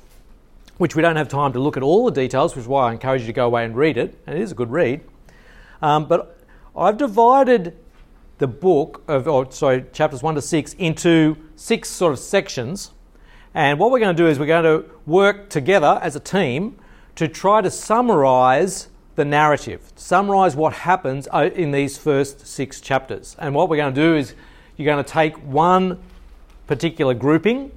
which 0.76 0.94
we 0.94 1.00
don't 1.00 1.16
have 1.16 1.28
time 1.28 1.54
to 1.54 1.58
look 1.58 1.78
at 1.78 1.82
all 1.82 2.04
the 2.04 2.10
details, 2.10 2.54
which 2.54 2.64
is 2.64 2.68
why 2.68 2.90
I 2.90 2.92
encourage 2.92 3.22
you 3.22 3.28
to 3.28 3.32
go 3.32 3.46
away 3.46 3.64
and 3.64 3.74
read 3.74 3.96
it, 3.96 4.18
and 4.26 4.36
it 4.36 4.42
is 4.42 4.52
a 4.52 4.54
good 4.54 4.70
read. 4.70 5.00
Um, 5.80 6.04
but 6.04 6.38
I've 6.76 6.98
divided 6.98 7.74
the 8.36 8.46
book 8.46 9.02
of, 9.08 9.26
or 9.26 9.50
sorry, 9.50 9.86
chapters 9.94 10.22
1 10.22 10.34
to 10.34 10.42
6 10.42 10.74
into 10.74 11.38
six 11.56 11.88
sort 11.88 12.12
of 12.12 12.18
sections. 12.18 12.90
And 13.54 13.78
what 13.78 13.90
we're 13.90 14.00
going 14.00 14.14
to 14.14 14.22
do 14.22 14.28
is 14.28 14.38
we're 14.38 14.44
going 14.44 14.64
to 14.64 14.90
work 15.06 15.48
together 15.48 15.98
as 16.02 16.16
a 16.16 16.20
team 16.20 16.78
to 17.14 17.26
try 17.26 17.62
to 17.62 17.70
summarize 17.70 18.88
the 19.16 19.24
narrative, 19.24 19.92
summarize 19.96 20.54
what 20.54 20.72
happens 20.72 21.26
uh, 21.32 21.50
in 21.54 21.72
these 21.72 21.98
first 21.98 22.46
six 22.46 22.80
chapters. 22.80 23.34
And 23.38 23.54
what 23.54 23.68
we're 23.68 23.78
going 23.78 23.94
to 23.94 24.00
do 24.00 24.14
is 24.14 24.34
you're 24.76 24.86
going 24.86 25.02
to 25.02 25.10
take 25.10 25.36
one 25.38 25.98
particular 26.66 27.14
grouping 27.14 27.72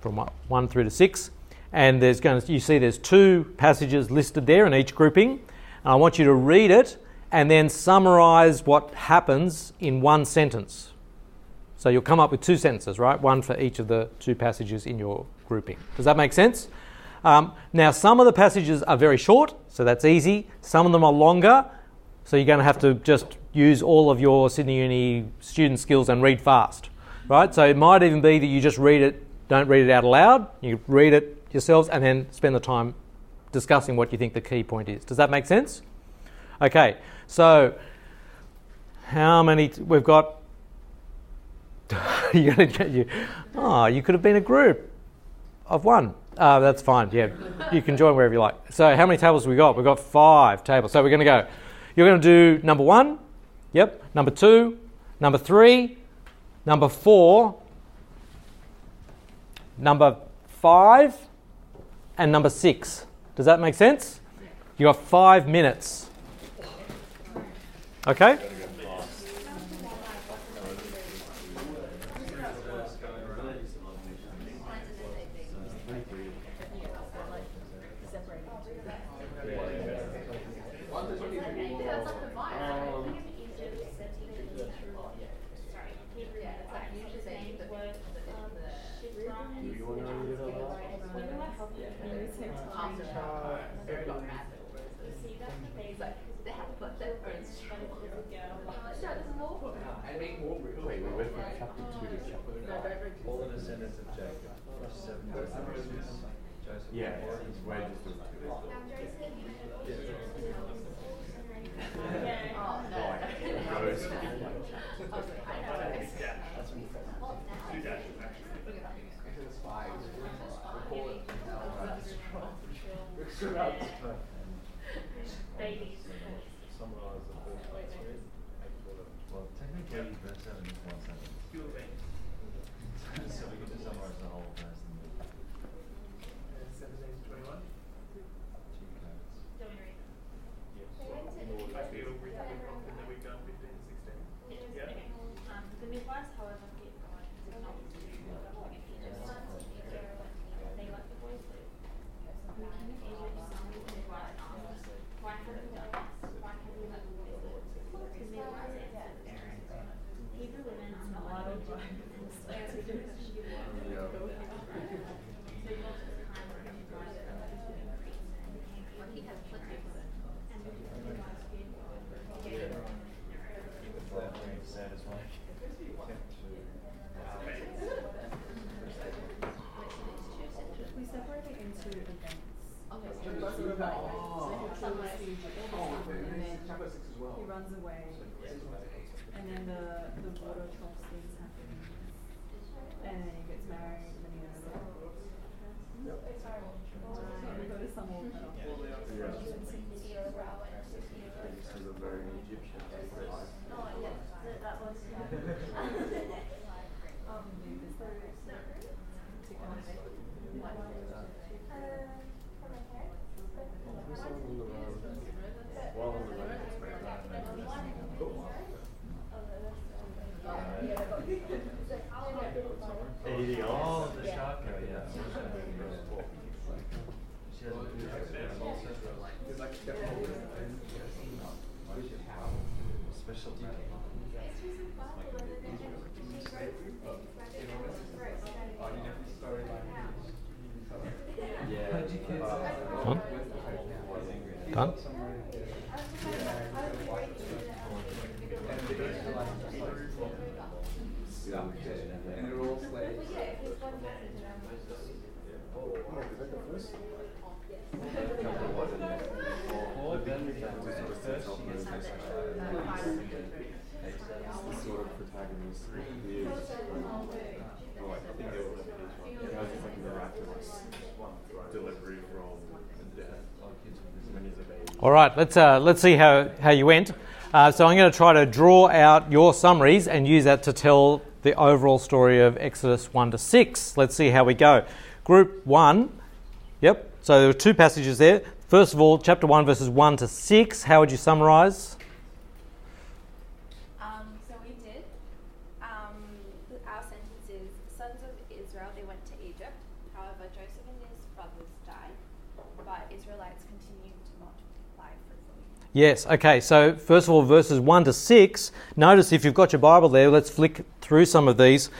from 0.00 0.16
one 0.48 0.68
through 0.68 0.84
to 0.84 0.90
six, 0.90 1.30
and 1.72 2.02
there's 2.02 2.20
going 2.20 2.40
to, 2.40 2.52
you 2.52 2.60
see 2.60 2.78
there's 2.78 2.98
two 2.98 3.52
passages 3.56 4.10
listed 4.10 4.46
there 4.46 4.66
in 4.66 4.74
each 4.74 4.94
grouping. 4.94 5.40
And 5.84 5.92
I 5.92 5.94
want 5.94 6.18
you 6.18 6.24
to 6.24 6.34
read 6.34 6.70
it 6.70 7.02
and 7.30 7.50
then 7.50 7.68
summarize 7.68 8.66
what 8.66 8.92
happens 8.94 9.72
in 9.78 10.00
one 10.00 10.24
sentence. 10.24 10.90
So 11.76 11.88
you'll 11.88 12.02
come 12.02 12.20
up 12.20 12.32
with 12.32 12.40
two 12.40 12.56
sentences, 12.56 12.98
right? 12.98 13.20
One 13.20 13.40
for 13.40 13.58
each 13.58 13.78
of 13.78 13.88
the 13.88 14.10
two 14.18 14.34
passages 14.34 14.84
in 14.84 14.98
your 14.98 15.26
grouping. 15.46 15.78
Does 15.96 16.04
that 16.04 16.16
make 16.16 16.32
sense? 16.32 16.68
Um, 17.24 17.52
now, 17.72 17.90
some 17.90 18.20
of 18.20 18.26
the 18.26 18.32
passages 18.32 18.82
are 18.84 18.96
very 18.96 19.16
short, 19.16 19.54
so 19.68 19.84
that's 19.84 20.04
easy. 20.04 20.48
Some 20.60 20.86
of 20.86 20.92
them 20.92 21.04
are 21.04 21.12
longer, 21.12 21.66
so 22.24 22.36
you're 22.36 22.46
going 22.46 22.58
to 22.58 22.64
have 22.64 22.78
to 22.80 22.94
just 22.94 23.36
use 23.52 23.82
all 23.82 24.10
of 24.10 24.20
your 24.20 24.48
Sydney 24.48 24.78
Uni 24.78 25.28
student 25.40 25.80
skills 25.80 26.08
and 26.08 26.22
read 26.22 26.40
fast, 26.40 26.88
right? 27.28 27.54
So 27.54 27.66
it 27.66 27.76
might 27.76 28.02
even 28.02 28.20
be 28.20 28.38
that 28.38 28.46
you 28.46 28.60
just 28.60 28.78
read 28.78 29.02
it, 29.02 29.22
don't 29.48 29.68
read 29.68 29.84
it 29.86 29.90
out 29.90 30.04
aloud, 30.04 30.48
you 30.60 30.80
read 30.86 31.12
it 31.12 31.42
yourselves, 31.52 31.88
and 31.88 32.02
then 32.02 32.30
spend 32.30 32.54
the 32.54 32.60
time 32.60 32.94
discussing 33.52 33.96
what 33.96 34.12
you 34.12 34.18
think 34.18 34.32
the 34.32 34.40
key 34.40 34.62
point 34.62 34.88
is. 34.88 35.04
Does 35.04 35.16
that 35.16 35.30
make 35.30 35.46
sense? 35.46 35.82
Okay, 36.62 36.98
so 37.26 37.74
how 39.06 39.42
many 39.42 39.68
t- 39.68 39.82
we've 39.82 40.04
got? 40.04 40.36
you're 42.34 42.54
to 42.54 42.66
get 42.66 42.90
you. 42.90 43.06
Oh, 43.56 43.86
you 43.86 44.02
could 44.02 44.14
have 44.14 44.22
been 44.22 44.36
a 44.36 44.40
group 44.40 44.88
of 45.66 45.84
one. 45.84 46.14
Uh, 46.40 46.58
that's 46.58 46.80
fine. 46.80 47.10
Yeah, 47.12 47.28
you 47.70 47.82
can 47.82 47.98
join 47.98 48.16
wherever 48.16 48.32
you 48.32 48.40
like. 48.40 48.54
So, 48.70 48.96
how 48.96 49.04
many 49.04 49.18
tables 49.18 49.46
we 49.46 49.56
got? 49.56 49.76
We've 49.76 49.84
got 49.84 50.00
five 50.00 50.64
tables. 50.64 50.90
So, 50.90 51.02
we're 51.02 51.10
going 51.10 51.20
to 51.20 51.26
go. 51.26 51.46
You're 51.94 52.08
going 52.08 52.18
to 52.18 52.56
do 52.58 52.66
number 52.66 52.82
one. 52.82 53.18
Yep. 53.74 54.02
Number 54.14 54.30
two. 54.30 54.78
Number 55.20 55.36
three. 55.36 55.98
Number 56.64 56.88
four. 56.88 57.60
Number 59.76 60.16
five. 60.48 61.14
And 62.16 62.32
number 62.32 62.48
six. 62.48 63.04
Does 63.36 63.44
that 63.44 63.60
make 63.60 63.74
sense? 63.74 64.20
You 64.78 64.86
got 64.86 64.96
five 64.96 65.46
minutes. 65.46 66.08
Okay? 68.06 68.38
The 190.60 190.66
water 190.66 190.76
trough 190.76 190.92
things 191.08 191.40
and 193.00 193.24
then 193.24 193.32
he 193.32 193.48
gets 193.48 193.64
married, 193.64 194.12
and 194.12 194.20
then 194.20 194.32
he 194.36 194.44
goes 194.44 194.60
like, 194.60 194.76
and 196.20 197.56
we 197.56 197.64
go 197.64 197.76
to 197.80 197.88
some 197.88 198.08
old 198.12 198.28
cut 198.32 198.44
off. 198.44 198.60
Oh, 223.62 224.08
the 224.16 224.26
shotgun, 224.26 224.74
yeah. 224.90 225.06
She 227.56 227.64
has 227.64 227.72
a 227.72 227.78
Specialty. 233.18 233.64
Yeah. 241.70 242.00
Done? 244.72 244.92
Done? 251.50 251.64
Or 260.00 260.16
then 260.18 260.40
we 260.46 260.52
can 260.52 260.70
do 260.80 260.88
it 260.88 261.08
first, 261.22 261.46
she 261.46 261.62
gets 263.30 263.54
sort 264.82 265.00
of 265.00 265.08
protagonist 265.18 265.84
is 266.26 266.46
oh, 268.00 268.10
I 268.10 268.18
think 268.36 268.48
it 268.54 268.64
was 268.70 268.86
it 269.42 269.52
has 269.54 269.68
this 269.68 269.82
like 269.84 269.98
miraculous 269.98 270.68
delivery 271.72 272.20
from 272.32 272.56
death 273.16 273.44
when 274.32 274.42
he's 274.44 274.58
a 274.58 274.62
baby. 274.62 274.89
All 275.02 275.10
right, 275.10 275.34
let's, 275.34 275.56
uh, 275.56 275.80
let's 275.80 276.02
see 276.02 276.16
how, 276.16 276.50
how 276.60 276.72
you 276.72 276.84
went. 276.84 277.12
Uh, 277.54 277.72
so 277.72 277.86
I'm 277.86 277.96
going 277.96 278.12
to 278.12 278.16
try 278.16 278.34
to 278.34 278.44
draw 278.44 278.86
out 278.88 279.32
your 279.32 279.54
summaries 279.54 280.06
and 280.06 280.28
use 280.28 280.44
that 280.44 280.62
to 280.64 280.74
tell 280.74 281.22
the 281.40 281.54
overall 281.54 281.98
story 281.98 282.40
of 282.40 282.58
Exodus 282.58 283.10
1 283.14 283.30
to 283.30 283.38
6. 283.38 283.96
Let's 283.96 284.14
see 284.14 284.28
how 284.28 284.44
we 284.44 284.52
go. 284.52 284.84
Group 285.24 285.66
1, 285.66 286.12
yep, 286.82 287.10
so 287.22 287.38
there 287.38 287.48
were 287.48 287.54
two 287.54 287.72
passages 287.72 288.18
there. 288.18 288.42
First 288.68 288.92
of 288.92 289.00
all, 289.00 289.16
chapter 289.18 289.46
1, 289.46 289.64
verses 289.64 289.88
1 289.88 290.18
to 290.18 290.28
6. 290.28 290.82
How 290.82 291.00
would 291.00 291.10
you 291.10 291.16
summarize? 291.16 291.96
Um, 294.02 294.38
so 294.46 294.54
we 294.62 294.74
did. 294.84 295.02
Um, 295.80 296.12
our 296.86 297.02
sentence 297.02 297.48
is 297.48 297.72
Sons 297.96 298.20
of 298.22 298.36
Israel, 298.52 298.90
they 298.94 299.02
went 299.04 299.24
to 299.26 299.34
Egypt. 299.42 299.72
However, 300.14 300.44
Joseph 300.52 300.84
and 300.86 301.00
his 301.16 301.24
brothers 301.34 301.72
died, 301.86 302.12
but 302.84 303.08
Israelites 303.10 303.64
continued 303.64 304.14
to 304.28 304.32
multiply 304.38 305.10
fruitfully. 305.26 305.79
Yes, 305.92 306.24
okay, 306.26 306.60
so 306.60 306.94
first 306.94 307.26
of 307.26 307.34
all, 307.34 307.42
verses 307.42 307.80
1 307.80 308.04
to 308.04 308.12
6. 308.12 308.72
Notice 308.96 309.32
if 309.32 309.44
you've 309.44 309.54
got 309.54 309.72
your 309.72 309.80
Bible 309.80 310.08
there, 310.08 310.30
let's 310.30 310.48
flick 310.48 310.84
through 311.00 311.24
some 311.24 311.48
of 311.48 311.58
these. 311.58 311.90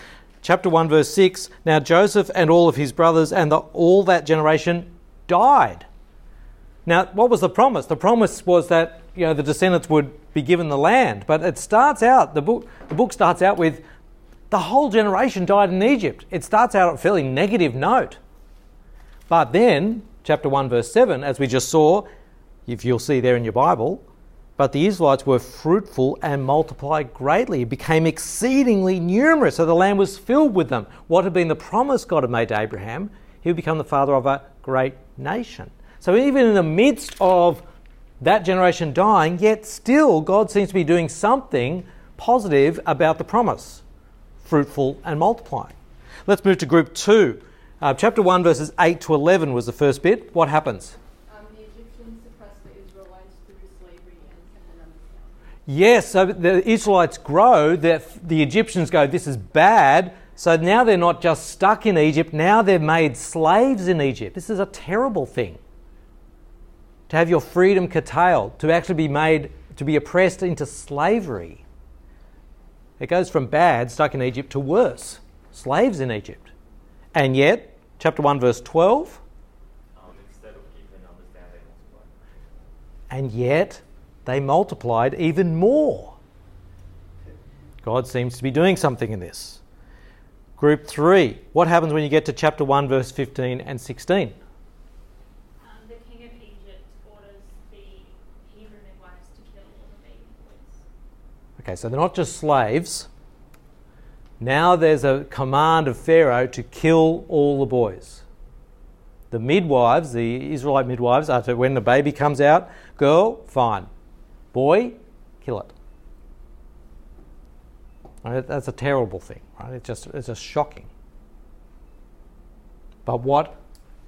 Chapter 0.42 0.70
1, 0.70 0.88
verse 0.88 1.12
6 1.12 1.50
Now 1.64 1.81
Joseph 1.81 2.31
and 2.35 2.50
all 2.50 2.68
of 2.68 2.76
his 2.76 2.92
brothers 2.92 3.33
and 3.33 3.50
the, 3.50 3.59
all 3.59 4.05
that 4.05 4.26
generation 4.26 4.90
died. 5.26 5.87
Now, 6.87 7.07
what 7.07 7.31
was 7.31 7.40
the 7.40 7.48
promise? 7.48 7.87
The 7.87 7.96
promise 7.96 8.46
was 8.46 8.68
that 8.68 9.03
you 9.16 9.26
know 9.26 9.35
the 9.35 9.42
descendants 9.42 9.90
would 9.90 10.12
be 10.35 10.42
given 10.42 10.68
the 10.68 10.79
land, 10.79 11.24
but 11.26 11.42
it 11.42 11.59
starts 11.59 12.03
out 12.03 12.35
the 12.35 12.42
book. 12.42 12.66
The 12.88 12.94
book 12.94 13.12
starts 13.12 13.42
out 13.42 13.59
with 13.59 13.83
the 14.50 14.59
whole 14.59 14.88
generation 14.88 15.44
died 15.44 15.70
in 15.70 15.83
Egypt. 15.83 16.24
It 16.31 16.42
starts 16.44 16.74
out 16.74 16.88
on 16.88 16.94
a 16.94 16.98
fairly 16.98 17.22
negative 17.22 17.74
note, 17.74 18.18
but 19.29 19.53
then 19.53 20.03
chapter 20.24 20.48
one, 20.48 20.68
verse 20.68 20.90
seven, 20.90 21.22
as 21.22 21.38
we 21.38 21.46
just 21.46 21.68
saw, 21.68 22.07
if 22.66 22.85
you'll 22.85 22.99
see 22.99 23.20
there 23.20 23.37
in 23.37 23.44
your 23.44 23.53
Bible, 23.53 24.03
but 24.57 24.73
the 24.73 24.87
Israelites 24.87 25.25
were 25.25 25.38
fruitful 25.38 26.18
and 26.23 26.44
multiplied 26.44 27.14
greatly, 27.14 27.64
became 27.64 28.07
exceedingly 28.07 29.01
numerous, 29.01 29.57
so 29.57 29.64
the 29.64 29.75
land 29.75 29.99
was 29.99 30.18
filled 30.18 30.55
with 30.55 30.68
them. 30.68 30.87
What 31.07 31.25
had 31.25 31.33
been 31.33 31.49
the 31.49 31.57
promise 31.57 32.05
God 32.05 32.23
had 32.23 32.31
made 32.31 32.49
to 32.49 32.61
Abraham? 32.61 33.11
He 33.40 33.49
would 33.49 33.57
become 33.57 33.79
the 33.79 33.85
father 33.85 34.14
of 34.14 34.27
a 34.27 34.42
great 34.62 34.94
nation. 35.16 35.70
So 35.99 36.16
even 36.16 36.46
in 36.46 36.55
the 36.55 36.62
midst 36.62 37.16
of 37.20 37.62
that 38.20 38.44
generation 38.44 38.92
dying, 38.92 39.38
yet 39.38 39.64
still 39.64 40.20
God 40.20 40.51
seems 40.51 40.68
to 40.68 40.75
be 40.75 40.85
doing 40.85 41.09
something 41.09 41.85
positive 42.16 42.79
about 42.87 43.18
the 43.18 43.25
promise 43.25 43.83
fruitful 44.44 45.01
and 45.05 45.18
multiplying. 45.18 45.75
Let's 46.27 46.44
move 46.44 46.59
to 46.59 46.66
group 46.66 46.92
two. 46.92 47.40
Uh, 47.81 47.94
chapter 47.94 48.20
1, 48.20 48.42
verses 48.42 48.73
8 48.79 49.01
to 49.03 49.14
11 49.14 49.53
was 49.53 49.64
the 49.64 49.73
first 49.73 50.03
bit. 50.03 50.35
What 50.35 50.49
happens? 50.49 50.96
Um, 51.33 51.46
the 51.57 51.62
Egyptians 51.62 52.20
suppressed 52.25 52.59
the 52.64 52.70
Israelites 52.85 53.37
through 53.46 53.57
slavery 53.79 54.18
and 54.18 54.38
kept 54.53 54.77
them 54.77 54.90
down. 55.14 55.33
Yes, 55.72 56.09
so 56.09 56.26
the 56.26 56.68
Israelites 56.68 57.16
grow, 57.16 57.76
the, 57.76 58.02
the 58.24 58.42
Egyptians 58.42 58.90
go, 58.90 59.06
this 59.06 59.28
is 59.28 59.37
bad. 59.37 60.12
So 60.35 60.56
now 60.56 60.83
they're 60.83 60.96
not 60.96 61.22
just 61.22 61.48
stuck 61.48 61.87
in 61.87 61.96
Egypt, 61.96 62.33
now 62.33 62.61
they're 62.61 62.80
made 62.80 63.16
slaves 63.16 63.87
in 63.87 64.00
Egypt. 64.00 64.35
This 64.35 64.50
is 64.50 64.59
a 64.59 64.66
terrible 64.66 65.26
thing. 65.26 65.61
To 67.11 67.16
have 67.16 67.30
your 67.30 67.40
freedom 67.40 67.87
curtailed, 67.87 68.59
to 68.59 68.72
actually 68.72 68.96
be 68.96 69.06
made, 69.06 69.52
to 69.76 69.85
be 69.85 69.94
oppressed 69.94 70.42
into 70.42 70.66
slavery. 70.66 71.64
It 72.98 73.06
goes 73.06 73.30
from 73.30 73.46
bad, 73.46 73.92
stuck 73.92 74.12
in 74.12 74.22
Egypt, 74.22 74.50
to 74.50 74.59
worse, 74.59 75.20
slaves 75.52 76.00
in 76.00 76.11
Egypt. 76.11 76.50
And 77.14 77.37
yet, 77.37 77.78
chapter 78.00 78.22
1, 78.22 78.40
verse 78.40 78.61
12, 78.61 79.20
Um, 79.96 80.02
instead 80.28 80.50
of 80.50 80.62
keeping 80.74 81.06
understanding, 81.09 81.62
and 83.09 83.30
yet 83.30 83.83
they 84.24 84.40
multiplied 84.40 85.14
even 85.14 85.56
more. 85.56 86.14
God 87.83 88.06
seems 88.06 88.37
to 88.37 88.42
be 88.42 88.50
doing 88.50 88.76
something 88.76 89.11
in 89.11 89.20
this. 89.20 89.61
Group 90.56 90.87
3. 90.87 91.38
What 91.54 91.68
happens 91.68 91.92
when 91.92 92.02
you 92.02 92.11
get 92.11 92.26
to 92.26 92.33
chapter 92.33 92.64
1, 92.64 92.88
verse 92.88 93.11
15 93.11 93.62
and 93.62 93.80
16? 93.80 94.28
Um, 94.28 94.35
the 95.88 95.94
king 96.11 96.26
of 96.26 96.35
Egypt 96.37 96.85
orders 97.11 97.40
the 97.70 97.78
Hebrew 98.54 98.76
midwives 98.85 99.28
to 99.35 99.40
kill 99.52 99.62
all 99.62 99.88
the 99.90 100.06
baby 100.06 100.18
boys. 100.44 101.62
Okay, 101.62 101.76
so 101.76 101.88
they're 101.88 101.98
not 101.98 102.14
just 102.14 102.37
slaves. 102.37 103.09
Now 104.38 104.76
there's 104.76 105.04
a 105.04 105.26
command 105.30 105.88
of 105.88 105.96
Pharaoh 105.98 106.46
to 106.48 106.62
kill 106.62 107.24
all 107.28 107.61
the 107.61 107.66
boys. 107.66 108.22
The 109.30 109.38
midwives, 109.38 110.12
the 110.12 110.52
Israelite 110.52 110.87
midwives, 110.87 111.28
to 111.28 111.54
when 111.54 111.74
the 111.74 111.80
baby 111.80 112.12
comes 112.12 112.40
out, 112.40 112.70
girl, 112.96 113.44
fine. 113.46 113.87
Boy, 114.52 114.94
kill 115.40 115.60
it. 115.60 115.72
Right, 118.24 118.46
That's 118.46 118.68
a 118.68 118.72
terrible 118.72 119.18
thing, 119.18 119.40
right? 119.58 119.72
It's 119.72 119.86
just 119.86 120.06
it's 120.08 120.26
just 120.26 120.42
shocking. 120.42 120.86
But 123.04 123.22
what 123.22 123.56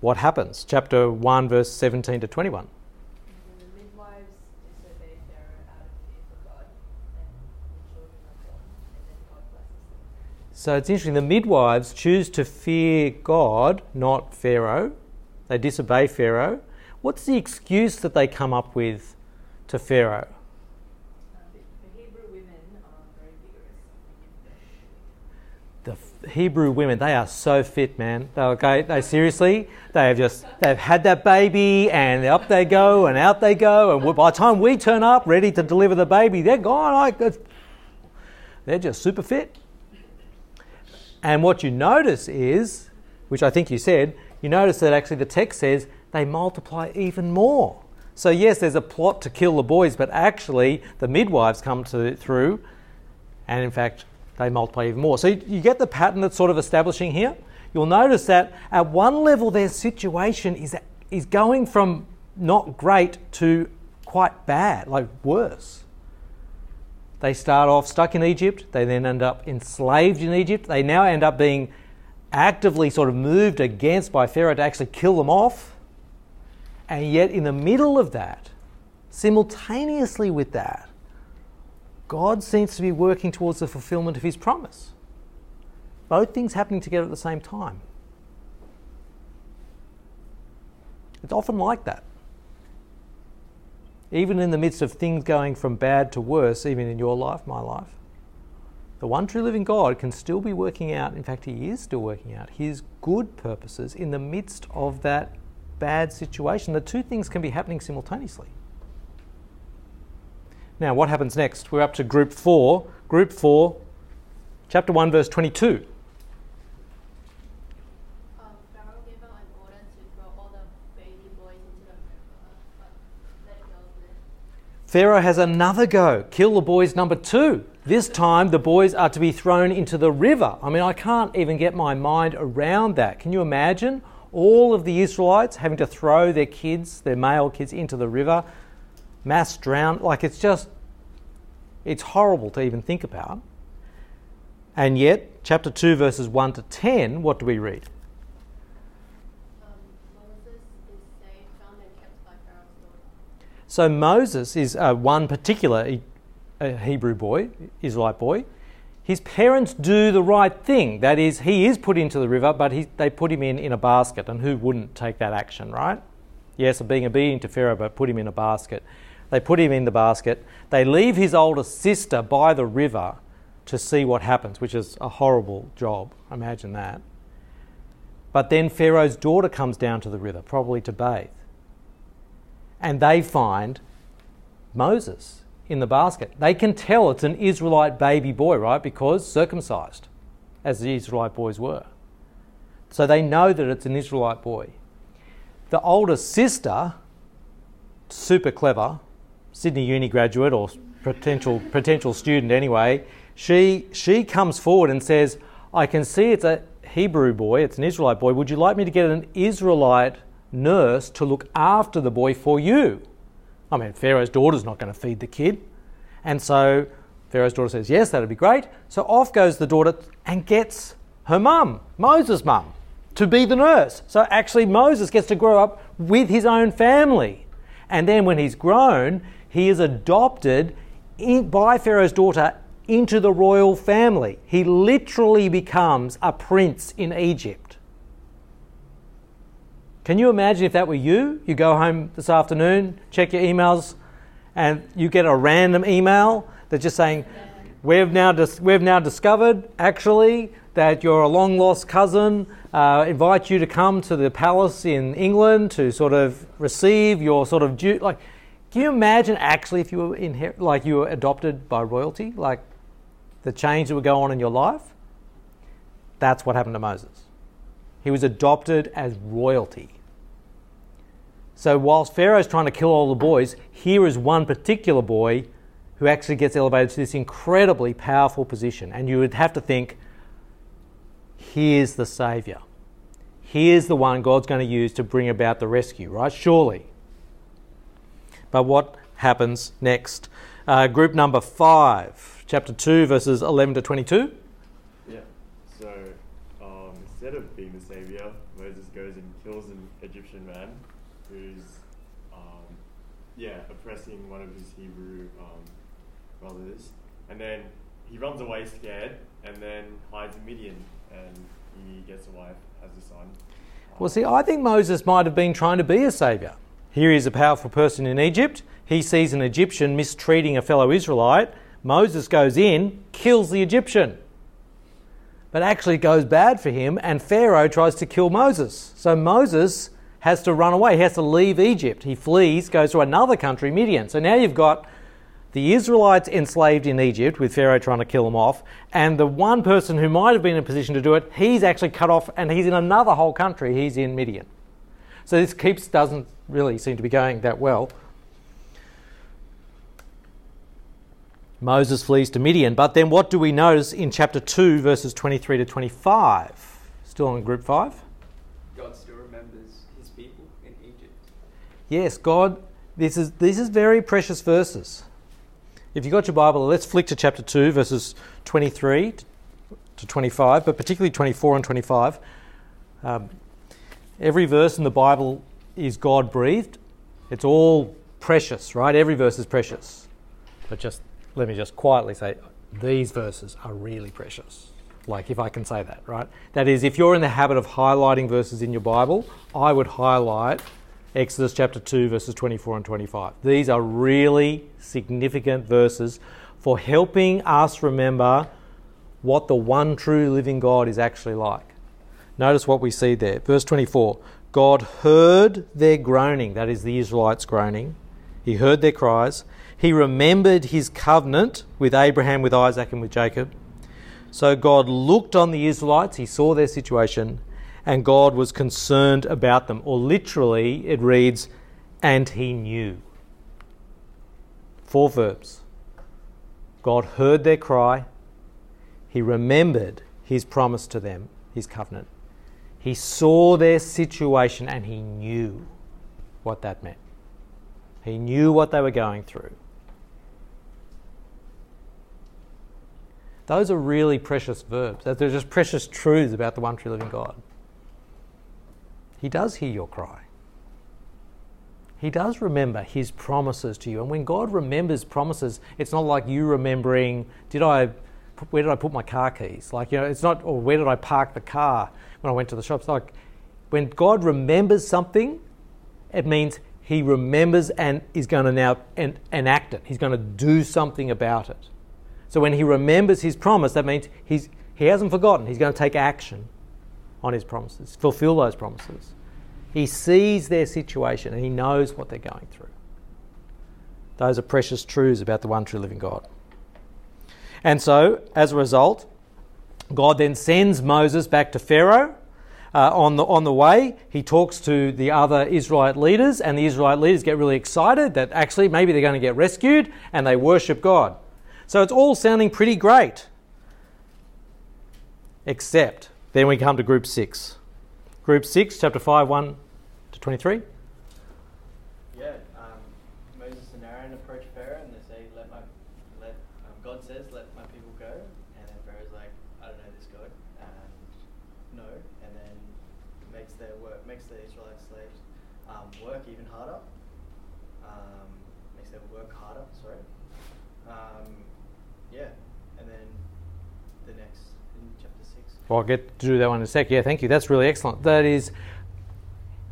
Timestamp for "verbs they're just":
444.62-445.50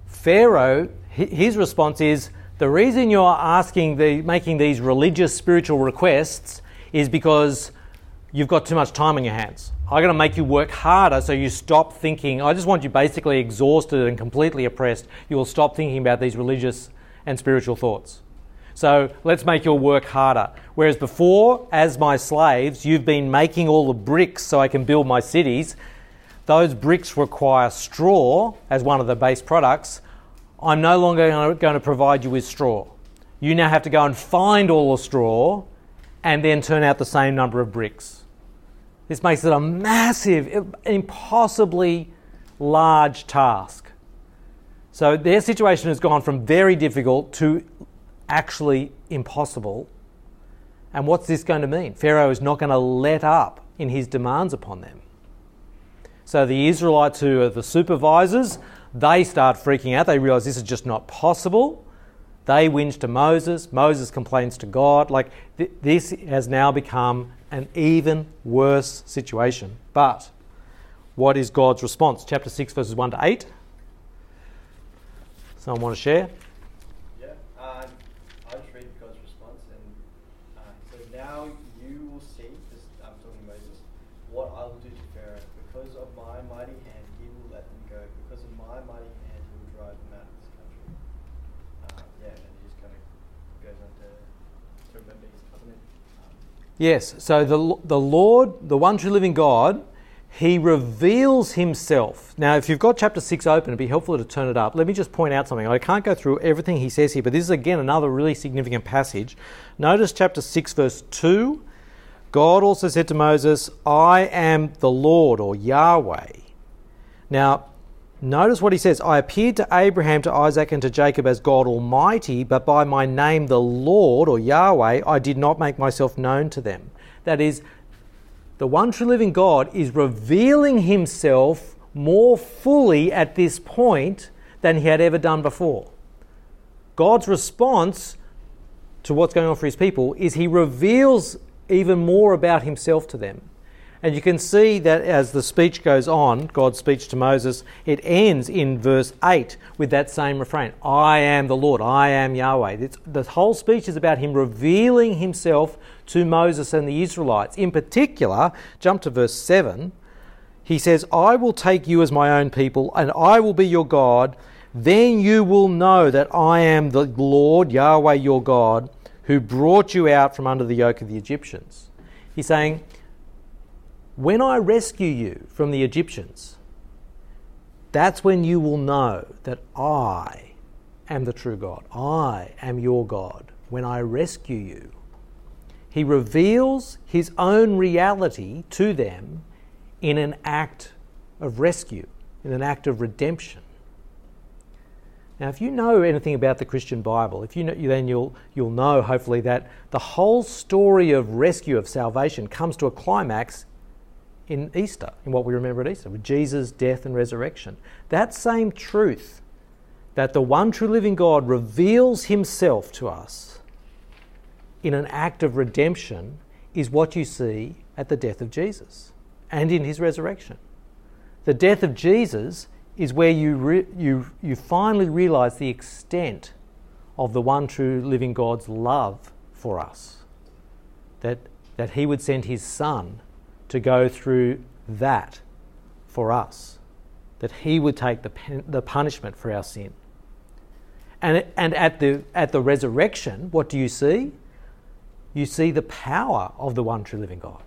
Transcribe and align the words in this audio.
Pharaoh, 0.06 0.88
his 1.10 1.58
response 1.58 2.00
is 2.00 2.30
the 2.56 2.70
reason 2.70 3.10
you're 3.10 3.36
asking, 3.36 3.98
the, 3.98 4.22
making 4.22 4.56
these 4.56 4.80
religious, 4.80 5.36
spiritual 5.36 5.78
requests 5.78 6.62
is 6.94 7.10
because 7.10 7.70
you've 8.32 8.48
got 8.48 8.64
too 8.64 8.76
much 8.76 8.94
time 8.94 9.18
on 9.18 9.24
your 9.24 9.34
hands. 9.34 9.72
I'm 9.90 10.00
going 10.00 10.08
to 10.08 10.14
make 10.14 10.38
you 10.38 10.44
work 10.44 10.70
harder 10.70 11.20
so 11.20 11.34
you 11.34 11.50
stop 11.50 11.92
thinking. 11.92 12.40
I 12.40 12.54
just 12.54 12.66
want 12.66 12.82
you 12.82 12.88
basically 12.88 13.38
exhausted 13.38 14.06
and 14.08 14.16
completely 14.16 14.64
oppressed. 14.64 15.06
You 15.28 15.36
will 15.36 15.44
stop 15.44 15.76
thinking 15.76 15.98
about 15.98 16.18
these 16.18 16.34
religious 16.34 16.88
and 17.26 17.38
spiritual 17.38 17.76
thoughts. 17.76 18.22
So 18.80 19.10
let's 19.24 19.44
make 19.44 19.66
your 19.66 19.78
work 19.78 20.06
harder. 20.06 20.48
Whereas 20.74 20.96
before, 20.96 21.68
as 21.70 21.98
my 21.98 22.16
slaves, 22.16 22.82
you've 22.82 23.04
been 23.04 23.30
making 23.30 23.68
all 23.68 23.86
the 23.86 23.92
bricks 23.92 24.42
so 24.42 24.58
I 24.58 24.68
can 24.68 24.84
build 24.84 25.06
my 25.06 25.20
cities. 25.20 25.76
Those 26.46 26.72
bricks 26.72 27.14
require 27.14 27.68
straw 27.68 28.54
as 28.70 28.82
one 28.82 28.98
of 28.98 29.06
the 29.06 29.14
base 29.14 29.42
products. 29.42 30.00
I'm 30.62 30.80
no 30.80 30.98
longer 30.98 31.54
going 31.56 31.74
to 31.74 31.80
provide 31.80 32.24
you 32.24 32.30
with 32.30 32.46
straw. 32.46 32.86
You 33.38 33.54
now 33.54 33.68
have 33.68 33.82
to 33.82 33.90
go 33.90 34.02
and 34.06 34.16
find 34.16 34.70
all 34.70 34.96
the 34.96 35.02
straw 35.02 35.62
and 36.24 36.42
then 36.42 36.62
turn 36.62 36.82
out 36.82 36.96
the 36.96 37.04
same 37.04 37.34
number 37.34 37.60
of 37.60 37.70
bricks. 37.70 38.22
This 39.08 39.22
makes 39.22 39.44
it 39.44 39.52
a 39.52 39.60
massive, 39.60 40.74
impossibly 40.86 42.10
large 42.58 43.26
task. 43.26 43.92
So 44.90 45.18
their 45.18 45.42
situation 45.42 45.88
has 45.88 46.00
gone 46.00 46.22
from 46.22 46.46
very 46.46 46.76
difficult 46.76 47.34
to 47.34 47.62
actually 48.30 48.92
impossible. 49.10 49.88
And 50.94 51.06
what's 51.06 51.26
this 51.26 51.44
going 51.44 51.60
to 51.60 51.66
mean? 51.66 51.94
Pharaoh 51.94 52.30
is 52.30 52.40
not 52.40 52.58
going 52.58 52.70
to 52.70 52.78
let 52.78 53.22
up 53.22 53.64
in 53.78 53.90
his 53.90 54.06
demands 54.06 54.52
upon 54.54 54.80
them. 54.80 55.02
So 56.24 56.46
the 56.46 56.68
Israelites, 56.68 57.20
who 57.20 57.42
are 57.42 57.48
the 57.48 57.62
supervisors, 57.62 58.58
they 58.94 59.24
start 59.24 59.56
freaking 59.56 59.94
out. 59.94 60.06
They 60.06 60.18
realize 60.18 60.44
this 60.44 60.56
is 60.56 60.62
just 60.62 60.86
not 60.86 61.06
possible. 61.06 61.84
They 62.46 62.68
whinge 62.68 62.98
to 63.00 63.08
Moses. 63.08 63.72
Moses 63.72 64.10
complains 64.10 64.56
to 64.58 64.66
God. 64.66 65.10
Like 65.10 65.30
th- 65.58 65.70
this 65.82 66.10
has 66.10 66.48
now 66.48 66.72
become 66.72 67.32
an 67.50 67.68
even 67.74 68.26
worse 68.44 69.02
situation. 69.06 69.76
But 69.92 70.30
what 71.16 71.36
is 71.36 71.50
God's 71.50 71.82
response? 71.82 72.24
Chapter 72.24 72.50
6, 72.50 72.72
verses 72.72 72.94
1 72.94 73.10
to 73.12 73.18
8. 73.20 73.46
Someone 75.58 75.82
want 75.82 75.96
to 75.96 76.00
share? 76.00 76.30
Yeah, 77.20 77.26
um, 77.58 77.84
I 78.48 78.52
just 78.52 78.72
read 78.72 78.86
God's 78.98 79.18
response, 79.22 79.60
and 79.70 79.82
uh, 80.56 80.60
he 80.90 80.96
says, 80.96 80.99
"Now 81.12 81.48
you 81.80 82.08
will 82.12 82.20
see." 82.20 82.50
This 82.70 82.82
I'm 83.02 83.14
talking 83.22 83.46
Moses. 83.46 83.78
What 84.30 84.52
I 84.54 84.62
will 84.64 84.78
do 84.78 84.90
to 84.90 85.06
Pharaoh, 85.14 85.42
because 85.66 85.96
of 85.96 86.06
my 86.14 86.38
mighty 86.46 86.78
hand, 86.86 87.04
he 87.18 87.26
will 87.26 87.50
let 87.50 87.66
them 87.66 87.82
go. 87.90 87.98
Because 88.22 88.44
of 88.44 88.50
my 88.56 88.78
mighty 88.86 89.10
hand, 89.26 89.42
he 89.50 89.54
will 89.58 89.72
drive 89.74 89.96
them 89.98 90.22
out 90.22 90.26
of 90.30 90.34
this 90.38 90.50
country. 90.54 90.86
Uh, 91.82 92.02
yeah, 92.22 92.30
and 92.30 92.46
he 92.46 92.62
just 92.62 92.78
kind 92.78 92.94
of 92.94 93.02
goes 93.58 93.78
on 93.82 93.90
to, 93.98 94.06
to 94.06 94.94
remember 95.02 95.26
his 95.34 95.42
covenant. 95.50 95.82
Um, 96.22 96.30
Yes, 96.78 97.14
so 97.18 97.44
the, 97.44 97.58
the 97.84 97.98
Lord, 97.98 98.68
the 98.68 98.78
one 98.78 98.96
true 98.98 99.10
living 99.10 99.34
God, 99.34 99.82
he 100.30 100.58
reveals 100.58 101.52
himself. 101.52 102.34
Now, 102.38 102.56
if 102.56 102.68
you've 102.68 102.78
got 102.78 102.96
chapter 102.96 103.20
6 103.20 103.46
open, 103.46 103.70
it'd 103.70 103.78
be 103.78 103.88
helpful 103.88 104.16
to 104.16 104.24
turn 104.24 104.48
it 104.48 104.56
up. 104.56 104.74
Let 104.74 104.86
me 104.86 104.92
just 104.92 105.12
point 105.12 105.34
out 105.34 105.48
something. 105.48 105.66
I 105.66 105.78
can't 105.78 106.04
go 106.04 106.14
through 106.14 106.38
everything 106.40 106.76
he 106.76 106.88
says 106.88 107.12
here, 107.12 107.22
but 107.22 107.32
this 107.32 107.44
is 107.44 107.50
again 107.50 107.78
another 107.78 108.08
really 108.08 108.34
significant 108.34 108.84
passage. 108.84 109.36
Notice 109.78 110.12
chapter 110.12 110.40
6, 110.40 110.72
verse 110.72 111.02
2 111.10 111.62
God 112.32 112.62
also 112.62 112.86
said 112.86 113.08
to 113.08 113.14
Moses, 113.14 113.70
I 113.84 114.20
am 114.20 114.72
the 114.78 114.90
Lord 114.90 115.40
or 115.40 115.56
Yahweh. 115.56 116.30
Now, 117.28 117.66
notice 118.20 118.62
what 118.62 118.72
he 118.72 118.78
says 118.78 119.00
I 119.00 119.18
appeared 119.18 119.56
to 119.56 119.68
Abraham, 119.72 120.22
to 120.22 120.32
Isaac, 120.32 120.70
and 120.70 120.80
to 120.82 120.90
Jacob 120.90 121.26
as 121.26 121.40
God 121.40 121.66
Almighty, 121.66 122.44
but 122.44 122.64
by 122.64 122.84
my 122.84 123.04
name, 123.04 123.48
the 123.48 123.60
Lord 123.60 124.28
or 124.28 124.38
Yahweh, 124.38 125.02
I 125.04 125.18
did 125.18 125.38
not 125.38 125.58
make 125.58 125.76
myself 125.76 126.16
known 126.16 126.50
to 126.50 126.60
them. 126.60 126.92
That 127.24 127.40
is, 127.40 127.62
the 128.60 128.66
one 128.66 128.92
true 128.92 129.06
living 129.06 129.32
God 129.32 129.74
is 129.74 129.94
revealing 129.94 130.80
himself 130.80 131.76
more 131.94 132.36
fully 132.36 133.10
at 133.10 133.34
this 133.34 133.58
point 133.58 134.28
than 134.60 134.76
he 134.76 134.86
had 134.86 135.00
ever 135.00 135.16
done 135.16 135.40
before. 135.40 135.90
God's 136.94 137.26
response 137.26 138.18
to 139.04 139.14
what's 139.14 139.32
going 139.32 139.46
on 139.46 139.56
for 139.56 139.64
his 139.64 139.76
people 139.76 140.12
is 140.18 140.34
he 140.34 140.46
reveals 140.46 141.38
even 141.70 142.04
more 142.04 142.34
about 142.34 142.62
himself 142.62 143.08
to 143.08 143.16
them. 143.16 143.40
And 144.02 144.14
you 144.14 144.22
can 144.22 144.38
see 144.38 144.78
that 144.78 145.02
as 145.02 145.32
the 145.32 145.42
speech 145.42 145.82
goes 145.82 146.08
on, 146.08 146.46
God's 146.46 146.78
speech 146.78 147.08
to 147.08 147.16
Moses, 147.16 147.64
it 147.84 148.00
ends 148.02 148.48
in 148.48 148.78
verse 148.78 149.12
8 149.22 149.58
with 149.76 149.90
that 149.90 150.08
same 150.08 150.38
refrain 150.38 150.72
I 150.82 151.18
am 151.18 151.48
the 151.48 151.56
Lord, 151.56 151.82
I 151.82 152.08
am 152.08 152.34
Yahweh. 152.34 152.78
It's, 152.80 152.98
the 153.06 153.22
whole 153.24 153.52
speech 153.52 153.88
is 153.88 153.96
about 153.96 154.18
him 154.18 154.32
revealing 154.32 155.16
himself 155.16 155.76
to 156.06 156.24
Moses 156.24 156.72
and 156.72 156.88
the 156.88 157.02
Israelites. 157.02 157.58
In 157.58 157.70
particular, 157.70 158.52
jump 158.78 159.02
to 159.02 159.10
verse 159.10 159.34
7, 159.34 159.92
he 160.64 160.78
says, 160.78 161.04
I 161.12 161.36
will 161.36 161.52
take 161.52 161.86
you 161.86 162.00
as 162.00 162.10
my 162.10 162.30
own 162.30 162.48
people, 162.48 162.92
and 162.94 163.12
I 163.16 163.40
will 163.40 163.54
be 163.54 163.66
your 163.66 163.86
God. 163.86 164.36
Then 164.72 165.20
you 165.20 165.44
will 165.44 165.68
know 165.68 166.10
that 166.10 166.32
I 166.34 166.60
am 166.60 166.90
the 166.90 167.04
Lord, 167.04 167.72
Yahweh 167.72 168.14
your 168.14 168.42
God, 168.42 168.88
who 169.24 169.40
brought 169.40 169.94
you 169.94 170.08
out 170.08 170.34
from 170.34 170.46
under 170.46 170.64
the 170.64 170.76
yoke 170.76 171.02
of 171.02 171.08
the 171.08 171.16
Egyptians. 171.16 171.90
He's 172.34 172.46
saying, 172.46 172.82
when 174.20 174.42
I 174.42 174.58
rescue 174.58 175.08
you 175.08 175.46
from 175.48 175.70
the 175.70 175.82
Egyptians, 175.82 176.56
that's 177.90 178.22
when 178.22 178.44
you 178.44 178.60
will 178.60 178.76
know 178.76 179.26
that 179.44 179.60
I 179.74 180.52
am 181.08 181.24
the 181.24 181.32
true 181.32 181.56
God. 181.56 181.84
I 181.90 182.52
am 182.60 182.78
your 182.78 183.06
God 183.06 183.50
when 183.70 183.82
I 183.82 184.00
rescue 184.00 184.58
you. 184.58 184.92
He 185.88 186.04
reveals 186.04 186.98
his 187.06 187.32
own 187.38 187.78
reality 187.78 188.64
to 188.70 188.92
them 188.92 189.42
in 190.02 190.18
an 190.18 190.36
act 190.44 190.92
of 191.40 191.58
rescue, 191.58 192.06
in 192.44 192.52
an 192.52 192.62
act 192.62 192.86
of 192.86 193.00
redemption. 193.00 193.62
Now, 195.40 195.48
if 195.48 195.62
you 195.62 195.70
know 195.70 196.02
anything 196.02 196.34
about 196.34 196.58
the 196.58 196.66
Christian 196.66 197.00
Bible, 197.00 197.42
if 197.42 197.56
you 197.56 197.64
know, 197.64 197.74
then 197.74 198.06
you'll, 198.06 198.34
you'll 198.54 198.68
know, 198.68 199.00
hopefully, 199.00 199.40
that 199.40 199.70
the 199.90 199.98
whole 199.98 200.42
story 200.42 201.10
of 201.12 201.36
rescue, 201.36 201.78
of 201.78 201.88
salvation, 201.88 202.46
comes 202.46 202.76
to 202.76 202.86
a 202.86 202.90
climax 202.90 203.64
in 204.50 204.68
Easter, 204.74 205.12
in 205.24 205.30
what 205.30 205.44
we 205.44 205.54
remember 205.54 205.80
at 205.80 205.88
Easter, 205.88 206.10
with 206.10 206.24
Jesus' 206.24 206.72
death 206.72 207.06
and 207.06 207.14
resurrection. 207.14 207.76
That 208.08 208.34
same 208.34 208.72
truth 208.72 209.40
that 210.16 210.32
the 210.32 210.42
one 210.42 210.72
true 210.72 210.88
living 210.88 211.14
God 211.14 211.46
reveals 211.46 212.24
himself 212.24 212.90
to 212.92 213.08
us 213.08 213.60
in 214.82 214.92
an 214.92 215.06
act 215.06 215.44
of 215.44 215.56
redemption 215.56 216.38
is 216.74 216.90
what 216.90 217.14
you 217.14 217.24
see 217.24 217.76
at 217.96 218.08
the 218.08 218.16
death 218.16 218.40
of 218.40 218.50
Jesus 218.50 219.12
and 219.52 219.70
in 219.70 219.84
his 219.84 220.00
resurrection. 220.00 220.58
The 221.44 221.54
death 221.54 221.84
of 221.84 221.94
Jesus 221.94 222.66
is 222.96 223.12
where 223.12 223.30
you, 223.30 223.54
re- 223.54 223.86
you, 223.96 224.26
you 224.42 224.56
finally 224.56 225.08
realize 225.08 225.58
the 225.58 225.68
extent 225.68 226.54
of 227.16 227.32
the 227.32 227.40
one 227.40 227.68
true 227.68 228.02
living 228.04 228.34
God's 228.34 228.68
love 228.68 229.32
for 229.52 229.78
us. 229.78 230.18
That, 231.20 231.38
that 231.76 231.90
he 231.90 232.04
would 232.04 232.20
send 232.20 232.46
his 232.46 232.62
son 232.64 233.20
to 233.70 233.80
go 233.80 234.08
through 234.08 234.62
that 234.88 235.40
for 236.06 236.32
us, 236.32 236.78
that 237.38 237.52
He 237.52 237.80
would 237.80 237.96
take 237.96 238.22
the, 238.22 238.30
pen, 238.30 238.64
the 238.68 238.82
punishment 238.82 239.36
for 239.36 239.50
our 239.50 239.62
sin. 239.62 239.92
And, 241.22 241.44
and 241.56 241.74
at, 241.74 242.00
the, 242.00 242.22
at 242.34 242.52
the 242.52 242.60
resurrection, 242.60 243.50
what 243.50 243.68
do 243.68 243.78
you 243.78 243.88
see? 243.88 244.32
You 245.34 245.46
see 245.46 245.70
the 245.70 245.82
power 245.82 246.52
of 246.58 246.74
the 246.74 246.82
one 246.82 247.04
true 247.04 247.20
living 247.20 247.38
God, 247.38 247.62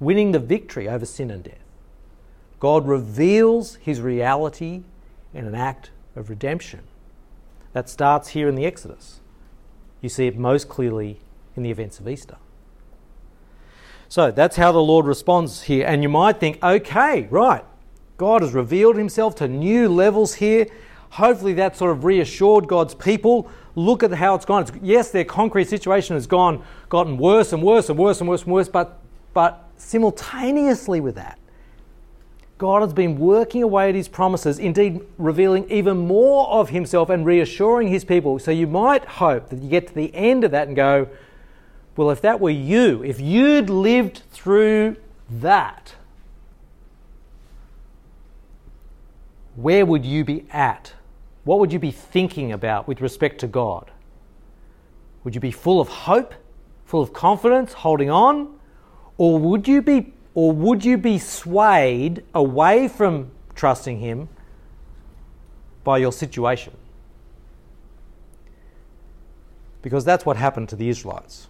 winning 0.00 0.32
the 0.32 0.38
victory 0.38 0.88
over 0.88 1.06
sin 1.06 1.30
and 1.30 1.44
death. 1.44 1.54
God 2.58 2.88
reveals 2.88 3.76
His 3.76 4.00
reality 4.00 4.82
in 5.32 5.46
an 5.46 5.54
act 5.54 5.90
of 6.16 6.30
redemption. 6.30 6.80
That 7.72 7.88
starts 7.88 8.28
here 8.28 8.48
in 8.48 8.54
the 8.54 8.64
Exodus. 8.64 9.20
You 10.00 10.08
see 10.08 10.26
it 10.26 10.36
most 10.36 10.68
clearly 10.68 11.20
in 11.54 11.62
the 11.62 11.70
events 11.70 12.00
of 12.00 12.08
Easter. 12.08 12.36
So 14.08 14.30
that's 14.30 14.56
how 14.56 14.72
the 14.72 14.82
Lord 14.82 15.06
responds 15.06 15.62
here. 15.62 15.86
And 15.86 16.02
you 16.02 16.08
might 16.08 16.38
think, 16.40 16.62
okay, 16.62 17.26
right, 17.30 17.64
God 18.16 18.42
has 18.42 18.54
revealed 18.54 18.96
himself 18.96 19.34
to 19.36 19.48
new 19.48 19.88
levels 19.88 20.34
here. 20.34 20.66
Hopefully, 21.10 21.54
that 21.54 21.76
sort 21.76 21.90
of 21.90 22.04
reassured 22.04 22.66
God's 22.66 22.94
people. 22.94 23.50
Look 23.74 24.02
at 24.02 24.12
how 24.12 24.34
it's 24.34 24.44
gone. 24.44 24.62
It's, 24.62 24.72
yes, 24.82 25.10
their 25.10 25.24
concrete 25.24 25.68
situation 25.68 26.16
has 26.16 26.26
gone, 26.26 26.64
gotten 26.88 27.18
worse 27.18 27.52
and 27.52 27.62
worse 27.62 27.88
and 27.88 27.98
worse 27.98 28.20
and 28.20 28.28
worse 28.28 28.42
and 28.42 28.52
worse, 28.52 28.68
but, 28.68 29.00
but 29.34 29.68
simultaneously 29.76 31.00
with 31.00 31.14
that, 31.16 31.38
God 32.58 32.80
has 32.80 32.94
been 32.94 33.18
working 33.18 33.62
away 33.62 33.90
at 33.90 33.94
his 33.94 34.08
promises, 34.08 34.58
indeed 34.58 35.02
revealing 35.18 35.70
even 35.70 35.98
more 35.98 36.48
of 36.48 36.70
himself 36.70 37.10
and 37.10 37.26
reassuring 37.26 37.88
his 37.88 38.02
people. 38.02 38.38
So 38.38 38.50
you 38.50 38.66
might 38.66 39.04
hope 39.04 39.50
that 39.50 39.62
you 39.62 39.68
get 39.68 39.88
to 39.88 39.94
the 39.94 40.14
end 40.14 40.42
of 40.42 40.52
that 40.52 40.68
and 40.68 40.74
go, 40.74 41.06
well, 41.96 42.10
if 42.10 42.20
that 42.20 42.40
were 42.40 42.50
you, 42.50 43.02
if 43.02 43.20
you'd 43.20 43.70
lived 43.70 44.22
through 44.30 44.96
that, 45.30 45.94
where 49.56 49.86
would 49.86 50.04
you 50.04 50.24
be 50.24 50.44
at? 50.50 50.92
What 51.44 51.58
would 51.58 51.72
you 51.72 51.78
be 51.78 51.90
thinking 51.90 52.52
about 52.52 52.86
with 52.86 53.00
respect 53.00 53.40
to 53.40 53.46
God? 53.46 53.90
Would 55.24 55.34
you 55.34 55.40
be 55.40 55.50
full 55.50 55.80
of 55.80 55.88
hope, 55.88 56.34
full 56.84 57.02
of 57.02 57.12
confidence, 57.12 57.72
holding 57.72 58.10
on? 58.10 58.58
Or 59.16 59.38
would 59.38 59.66
you 59.66 59.80
be 59.80 60.12
or 60.34 60.52
would 60.52 60.84
you 60.84 60.98
be 60.98 61.18
swayed 61.18 62.22
away 62.34 62.88
from 62.88 63.30
trusting 63.54 64.00
him 64.00 64.28
by 65.82 65.96
your 65.96 66.12
situation? 66.12 66.74
Because 69.80 70.04
that's 70.04 70.26
what 70.26 70.36
happened 70.36 70.68
to 70.68 70.76
the 70.76 70.90
Israelites. 70.90 71.48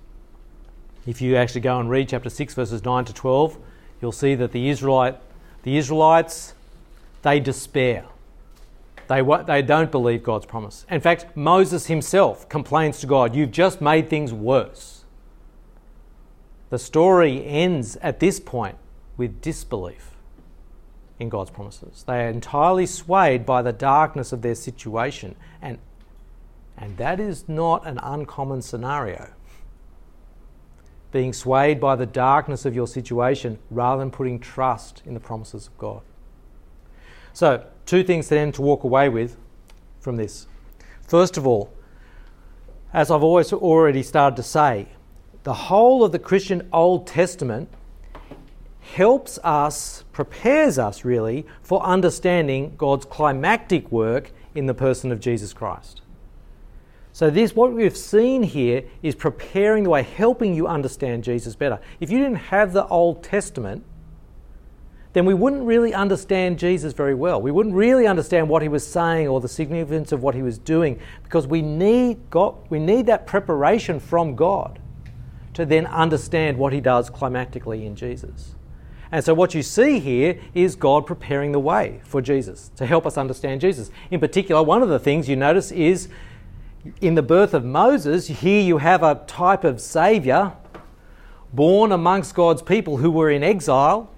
If 1.06 1.20
you 1.22 1.36
actually 1.36 1.60
go 1.60 1.78
and 1.78 1.88
read 1.88 2.08
chapter 2.08 2.28
6, 2.28 2.54
verses 2.54 2.84
9 2.84 3.04
to 3.04 3.12
12, 3.12 3.58
you'll 4.02 4.10
see 4.10 4.34
that 4.34 4.50
the, 4.50 4.68
Israelite, 4.68 5.16
the 5.62 5.76
Israelites, 5.76 6.54
they 7.22 7.38
despair. 7.38 8.06
They, 9.06 9.22
they 9.46 9.62
don't 9.62 9.92
believe 9.92 10.24
God's 10.24 10.46
promise. 10.46 10.84
In 10.90 11.00
fact, 11.00 11.36
Moses 11.36 11.86
himself 11.86 12.48
complains 12.48 12.98
to 13.00 13.06
God, 13.06 13.36
You've 13.36 13.52
just 13.52 13.80
made 13.80 14.10
things 14.10 14.32
worse. 14.32 15.04
The 16.70 16.78
story 16.78 17.46
ends 17.46 17.96
at 17.98 18.18
this 18.18 18.40
point 18.40 18.76
with 19.16 19.40
disbelief 19.40 20.10
in 21.20 21.28
God's 21.28 21.50
promises. 21.50 22.02
They 22.04 22.24
are 22.24 22.28
entirely 22.28 22.84
swayed 22.84 23.46
by 23.46 23.62
the 23.62 23.72
darkness 23.72 24.32
of 24.32 24.42
their 24.42 24.56
situation, 24.56 25.36
and, 25.62 25.78
and 26.76 26.96
that 26.96 27.20
is 27.20 27.48
not 27.48 27.86
an 27.86 28.00
uncommon 28.02 28.60
scenario 28.60 29.30
being 31.12 31.32
swayed 31.32 31.80
by 31.80 31.96
the 31.96 32.06
darkness 32.06 32.64
of 32.64 32.74
your 32.74 32.86
situation 32.86 33.58
rather 33.70 34.00
than 34.00 34.10
putting 34.10 34.38
trust 34.38 35.02
in 35.06 35.14
the 35.14 35.20
promises 35.20 35.66
of 35.66 35.78
God. 35.78 36.02
So, 37.32 37.66
two 37.84 38.02
things 38.02 38.28
then 38.28 38.52
to 38.52 38.62
walk 38.62 38.84
away 38.84 39.08
with 39.08 39.36
from 40.00 40.16
this. 40.16 40.46
First 41.02 41.36
of 41.36 41.46
all, 41.46 41.72
as 42.92 43.10
I've 43.10 43.22
always 43.22 43.52
already 43.52 44.02
started 44.02 44.36
to 44.36 44.42
say, 44.42 44.88
the 45.42 45.54
whole 45.54 46.02
of 46.02 46.12
the 46.12 46.18
Christian 46.18 46.68
Old 46.72 47.06
Testament 47.06 47.68
helps 48.80 49.38
us, 49.44 50.04
prepares 50.12 50.78
us 50.78 51.04
really, 51.04 51.46
for 51.62 51.82
understanding 51.82 52.74
God's 52.76 53.04
climactic 53.04 53.90
work 53.92 54.32
in 54.54 54.66
the 54.66 54.74
person 54.74 55.12
of 55.12 55.20
Jesus 55.20 55.52
Christ. 55.52 56.02
So, 57.16 57.30
this, 57.30 57.56
what 57.56 57.72
we've 57.72 57.96
seen 57.96 58.42
here, 58.42 58.84
is 59.02 59.14
preparing 59.14 59.84
the 59.84 59.88
way, 59.88 60.02
helping 60.02 60.54
you 60.54 60.66
understand 60.66 61.24
Jesus 61.24 61.56
better. 61.56 61.80
If 61.98 62.10
you 62.10 62.18
didn't 62.18 62.36
have 62.36 62.74
the 62.74 62.86
Old 62.88 63.24
Testament, 63.24 63.86
then 65.14 65.24
we 65.24 65.32
wouldn't 65.32 65.62
really 65.62 65.94
understand 65.94 66.58
Jesus 66.58 66.92
very 66.92 67.14
well. 67.14 67.40
We 67.40 67.50
wouldn't 67.50 67.74
really 67.74 68.06
understand 68.06 68.50
what 68.50 68.60
he 68.60 68.68
was 68.68 68.86
saying 68.86 69.28
or 69.28 69.40
the 69.40 69.48
significance 69.48 70.12
of 70.12 70.22
what 70.22 70.34
he 70.34 70.42
was 70.42 70.58
doing 70.58 71.00
because 71.22 71.46
we 71.46 71.62
need, 71.62 72.18
God, 72.28 72.54
we 72.68 72.78
need 72.78 73.06
that 73.06 73.26
preparation 73.26 73.98
from 73.98 74.36
God 74.36 74.78
to 75.54 75.64
then 75.64 75.86
understand 75.86 76.58
what 76.58 76.74
he 76.74 76.82
does 76.82 77.08
climactically 77.08 77.86
in 77.86 77.96
Jesus. 77.96 78.56
And 79.10 79.24
so, 79.24 79.32
what 79.32 79.54
you 79.54 79.62
see 79.62 80.00
here 80.00 80.38
is 80.52 80.76
God 80.76 81.06
preparing 81.06 81.52
the 81.52 81.60
way 81.60 82.02
for 82.04 82.20
Jesus 82.20 82.70
to 82.76 82.84
help 82.84 83.06
us 83.06 83.16
understand 83.16 83.62
Jesus. 83.62 83.90
In 84.10 84.20
particular, 84.20 84.62
one 84.62 84.82
of 84.82 84.90
the 84.90 84.98
things 84.98 85.30
you 85.30 85.36
notice 85.36 85.72
is 85.72 86.10
in 87.00 87.14
the 87.14 87.22
birth 87.22 87.54
of 87.54 87.64
Moses, 87.64 88.26
here 88.26 88.60
you 88.60 88.78
have 88.78 89.02
a 89.02 89.22
type 89.26 89.64
of 89.64 89.80
Saviour 89.80 90.56
born 91.52 91.92
amongst 91.92 92.34
God's 92.34 92.62
people 92.62 92.98
who 92.98 93.10
were 93.10 93.30
in 93.30 93.42
exile 93.42 94.10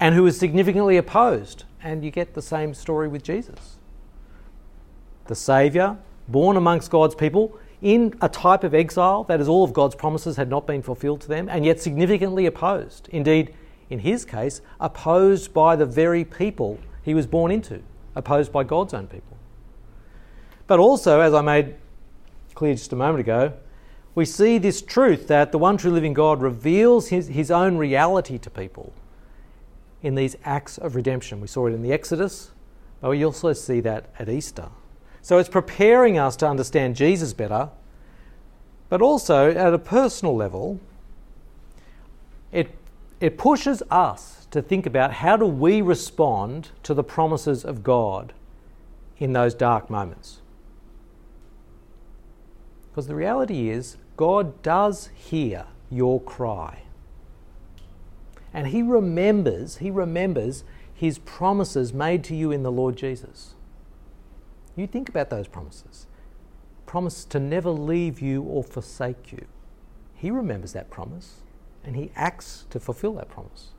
and 0.00 0.14
who 0.14 0.24
was 0.24 0.38
significantly 0.38 0.96
opposed. 0.96 1.64
And 1.82 2.04
you 2.04 2.10
get 2.10 2.34
the 2.34 2.42
same 2.42 2.74
story 2.74 3.08
with 3.08 3.22
Jesus. 3.22 3.78
The 5.26 5.34
Saviour, 5.34 5.98
born 6.28 6.56
amongst 6.56 6.90
God's 6.90 7.14
people 7.14 7.58
in 7.80 8.14
a 8.20 8.28
type 8.28 8.64
of 8.64 8.74
exile, 8.74 9.24
that 9.24 9.40
is, 9.40 9.48
all 9.48 9.64
of 9.64 9.72
God's 9.72 9.94
promises 9.94 10.36
had 10.36 10.48
not 10.48 10.66
been 10.66 10.82
fulfilled 10.82 11.20
to 11.22 11.28
them, 11.28 11.48
and 11.48 11.64
yet 11.64 11.80
significantly 11.80 12.46
opposed. 12.46 13.08
Indeed, 13.10 13.54
in 13.90 13.98
his 14.00 14.24
case, 14.24 14.60
opposed 14.80 15.52
by 15.52 15.76
the 15.76 15.86
very 15.86 16.24
people 16.24 16.78
he 17.02 17.14
was 17.14 17.26
born 17.26 17.50
into, 17.50 17.82
opposed 18.14 18.52
by 18.52 18.64
God's 18.64 18.94
own 18.94 19.06
people. 19.06 19.36
But 20.66 20.78
also, 20.78 21.20
as 21.20 21.34
I 21.34 21.40
made 21.42 21.74
clear 22.54 22.74
just 22.74 22.92
a 22.92 22.96
moment 22.96 23.20
ago, 23.20 23.52
we 24.14 24.24
see 24.24 24.58
this 24.58 24.82
truth 24.82 25.26
that 25.28 25.52
the 25.52 25.58
one 25.58 25.76
true 25.76 25.90
living 25.90 26.12
God 26.12 26.42
reveals 26.42 27.08
his, 27.08 27.28
his 27.28 27.50
own 27.50 27.76
reality 27.78 28.38
to 28.38 28.50
people 28.50 28.92
in 30.02 30.14
these 30.14 30.36
acts 30.44 30.78
of 30.78 30.94
redemption. 30.94 31.40
We 31.40 31.46
saw 31.46 31.66
it 31.66 31.72
in 31.72 31.82
the 31.82 31.92
Exodus, 31.92 32.50
but 33.00 33.10
we 33.10 33.24
also 33.24 33.52
see 33.52 33.80
that 33.80 34.10
at 34.18 34.28
Easter. 34.28 34.68
So 35.22 35.38
it's 35.38 35.48
preparing 35.48 36.18
us 36.18 36.36
to 36.36 36.48
understand 36.48 36.96
Jesus 36.96 37.32
better, 37.32 37.70
but 38.88 39.00
also 39.00 39.50
at 39.50 39.72
a 39.72 39.78
personal 39.78 40.36
level, 40.36 40.80
it, 42.50 42.76
it 43.20 43.38
pushes 43.38 43.82
us 43.90 44.46
to 44.50 44.60
think 44.60 44.84
about 44.84 45.14
how 45.14 45.36
do 45.36 45.46
we 45.46 45.80
respond 45.80 46.70
to 46.82 46.92
the 46.92 47.04
promises 47.04 47.64
of 47.64 47.82
God 47.82 48.34
in 49.18 49.32
those 49.32 49.54
dark 49.54 49.88
moments. 49.88 50.41
Because 52.92 53.06
the 53.06 53.14
reality 53.14 53.70
is, 53.70 53.96
God 54.16 54.62
does 54.62 55.08
hear 55.14 55.64
your 55.90 56.20
cry. 56.20 56.82
And 58.52 58.68
He 58.68 58.82
remembers, 58.82 59.78
He 59.78 59.90
remembers 59.90 60.62
His 60.94 61.18
promises 61.18 61.94
made 61.94 62.22
to 62.24 62.36
you 62.36 62.52
in 62.52 62.62
the 62.62 62.70
Lord 62.70 62.96
Jesus. 62.96 63.54
You 64.76 64.86
think 64.86 65.08
about 65.08 65.30
those 65.30 65.48
promises. 65.48 66.06
Promise 66.84 67.24
to 67.26 67.40
never 67.40 67.70
leave 67.70 68.20
you 68.20 68.42
or 68.42 68.62
forsake 68.62 69.32
you. 69.32 69.46
He 70.14 70.30
remembers 70.30 70.72
that 70.74 70.90
promise 70.90 71.40
and 71.84 71.96
he 71.96 72.10
acts 72.14 72.66
to 72.70 72.78
fulfill 72.78 73.14
that 73.14 73.28
promise. 73.28 73.70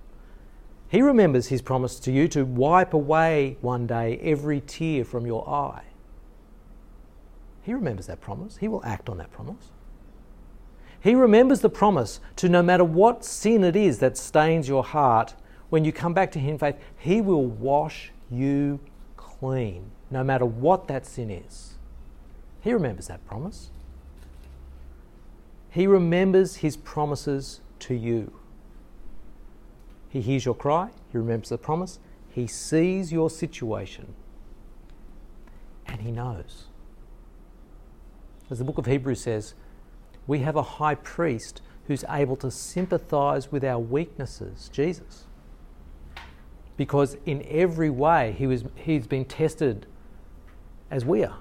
He 0.90 1.02
remembers 1.02 1.48
his 1.48 1.62
promise 1.62 2.00
to 2.02 2.12
you 2.12 2.28
to 2.30 2.44
wipe 2.46 2.94
away 2.94 3.58
one 3.62 3.88
day 3.88 4.20
every 4.22 4.62
tear 4.62 5.06
from 5.06 5.26
your 5.26 5.48
eye. 5.50 5.84
He 7.64 7.74
remembers 7.74 8.08
that 8.08 8.22
promise. 8.22 8.58
He 8.58 8.68
will 8.68 8.84
act 8.86 9.10
on 9.10 9.18
that 9.18 9.32
promise. 9.32 9.72
He 11.02 11.16
remembers 11.16 11.62
the 11.62 11.70
promise 11.70 12.20
to 12.38 12.48
no 12.48 12.62
matter 12.62 12.84
what 12.84 13.26
sin 13.26 13.64
it 13.64 13.76
is 13.76 14.00
that 14.00 14.18
stains 14.18 14.68
your 14.68 14.84
heart, 14.84 15.36
when 15.70 15.84
you 15.84 15.92
come 15.92 16.14
back 16.14 16.32
to 16.34 16.40
Him 16.40 16.52
in 16.52 16.58
faith, 16.60 16.76
He 16.98 17.20
will 17.20 17.46
wash 17.46 18.12
you 18.30 18.80
clean 19.18 19.92
no 20.12 20.24
matter 20.24 20.46
what 20.46 20.88
that 20.88 21.06
sin 21.06 21.30
is. 21.30 21.74
He 22.62 22.72
remembers 22.72 23.08
that 23.08 23.26
promise. 23.26 23.72
He 25.70 25.88
remembers 25.88 26.58
his 26.58 26.78
promises 26.78 27.60
to 27.80 27.96
you. 27.96 28.32
He 30.08 30.22
hears 30.22 30.46
your 30.46 30.54
cry, 30.54 30.90
he 31.12 31.18
remembers 31.18 31.50
the 31.50 31.58
promise, 31.58 31.98
he 32.30 32.46
sees 32.46 33.12
your 33.12 33.32
situation, 33.32 34.14
and 35.88 36.02
he 36.02 36.12
knows. 36.12 36.68
As 38.54 38.60
the 38.60 38.66
book 38.66 38.78
of 38.78 38.86
Hebrews 38.86 39.20
says, 39.20 39.56
we 40.28 40.42
have 40.42 40.56
a 40.56 40.62
high 40.62 40.94
priest 40.94 41.64
who's 41.88 42.06
able 42.08 42.36
to 42.36 42.52
sympathize 42.52 43.52
with 43.52 43.64
our 43.64 43.80
weaknesses, 43.80 44.70
Jesus. 44.72 45.24
Because 46.78 47.18
in 47.26 47.44
every 47.50 47.90
way 47.90 48.36
he 48.38 48.46
was, 48.46 48.64
he's 48.76 49.08
been 49.08 49.26
tested 49.26 49.88
as 50.92 51.04
we 51.04 51.24
are. 51.24 51.40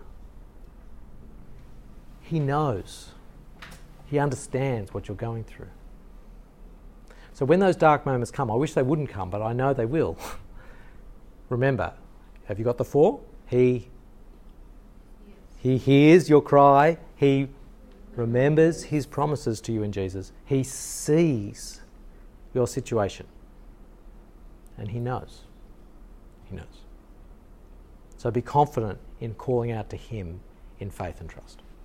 He 2.23 2.41
knows, 2.41 3.11
He 4.07 4.19
understands 4.19 4.95
what 4.95 5.07
you're 5.07 5.15
going 5.15 5.45
through. 5.45 5.69
So 7.35 7.45
when 7.45 7.61
those 7.61 7.77
dark 7.77 8.07
moments 8.07 8.31
come, 8.31 8.51
I 8.51 8.55
wish 8.55 8.73
they 8.73 8.83
wouldn't 8.83 9.11
come, 9.11 9.29
but 9.29 9.43
I 9.43 9.53
know 9.53 9.75
they 9.75 9.85
will. 9.85 10.17
Remember, 11.51 11.93
have 12.47 12.59
you 12.59 12.65
got 12.65 12.79
the 12.79 12.87
four? 12.87 13.21
He 13.49 13.91
he 15.63 15.79
hears 15.79 16.29
your 16.29 16.43
cry. 16.43 16.99
He 17.15 17.49
remembers 18.17 18.83
his 18.83 19.07
promises 19.07 19.61
to 19.61 19.73
you 19.73 19.85
in 19.85 19.93
Jesus. 19.93 20.33
He 20.45 20.65
sees 20.65 21.83
your 22.53 22.67
situation. 22.67 23.27
And 24.77 24.91
he 24.91 24.99
knows. 24.99 25.43
He 26.51 26.57
knows. 26.57 26.83
So 28.17 28.33
be 28.33 28.43
confident 28.43 28.99
in 29.21 29.35
calling 29.35 29.71
out 29.71 29.89
to 29.91 29.97
Him 29.97 30.41
in 30.81 30.91
faith 30.91 31.21
and 31.21 31.31
trust. 31.31 31.62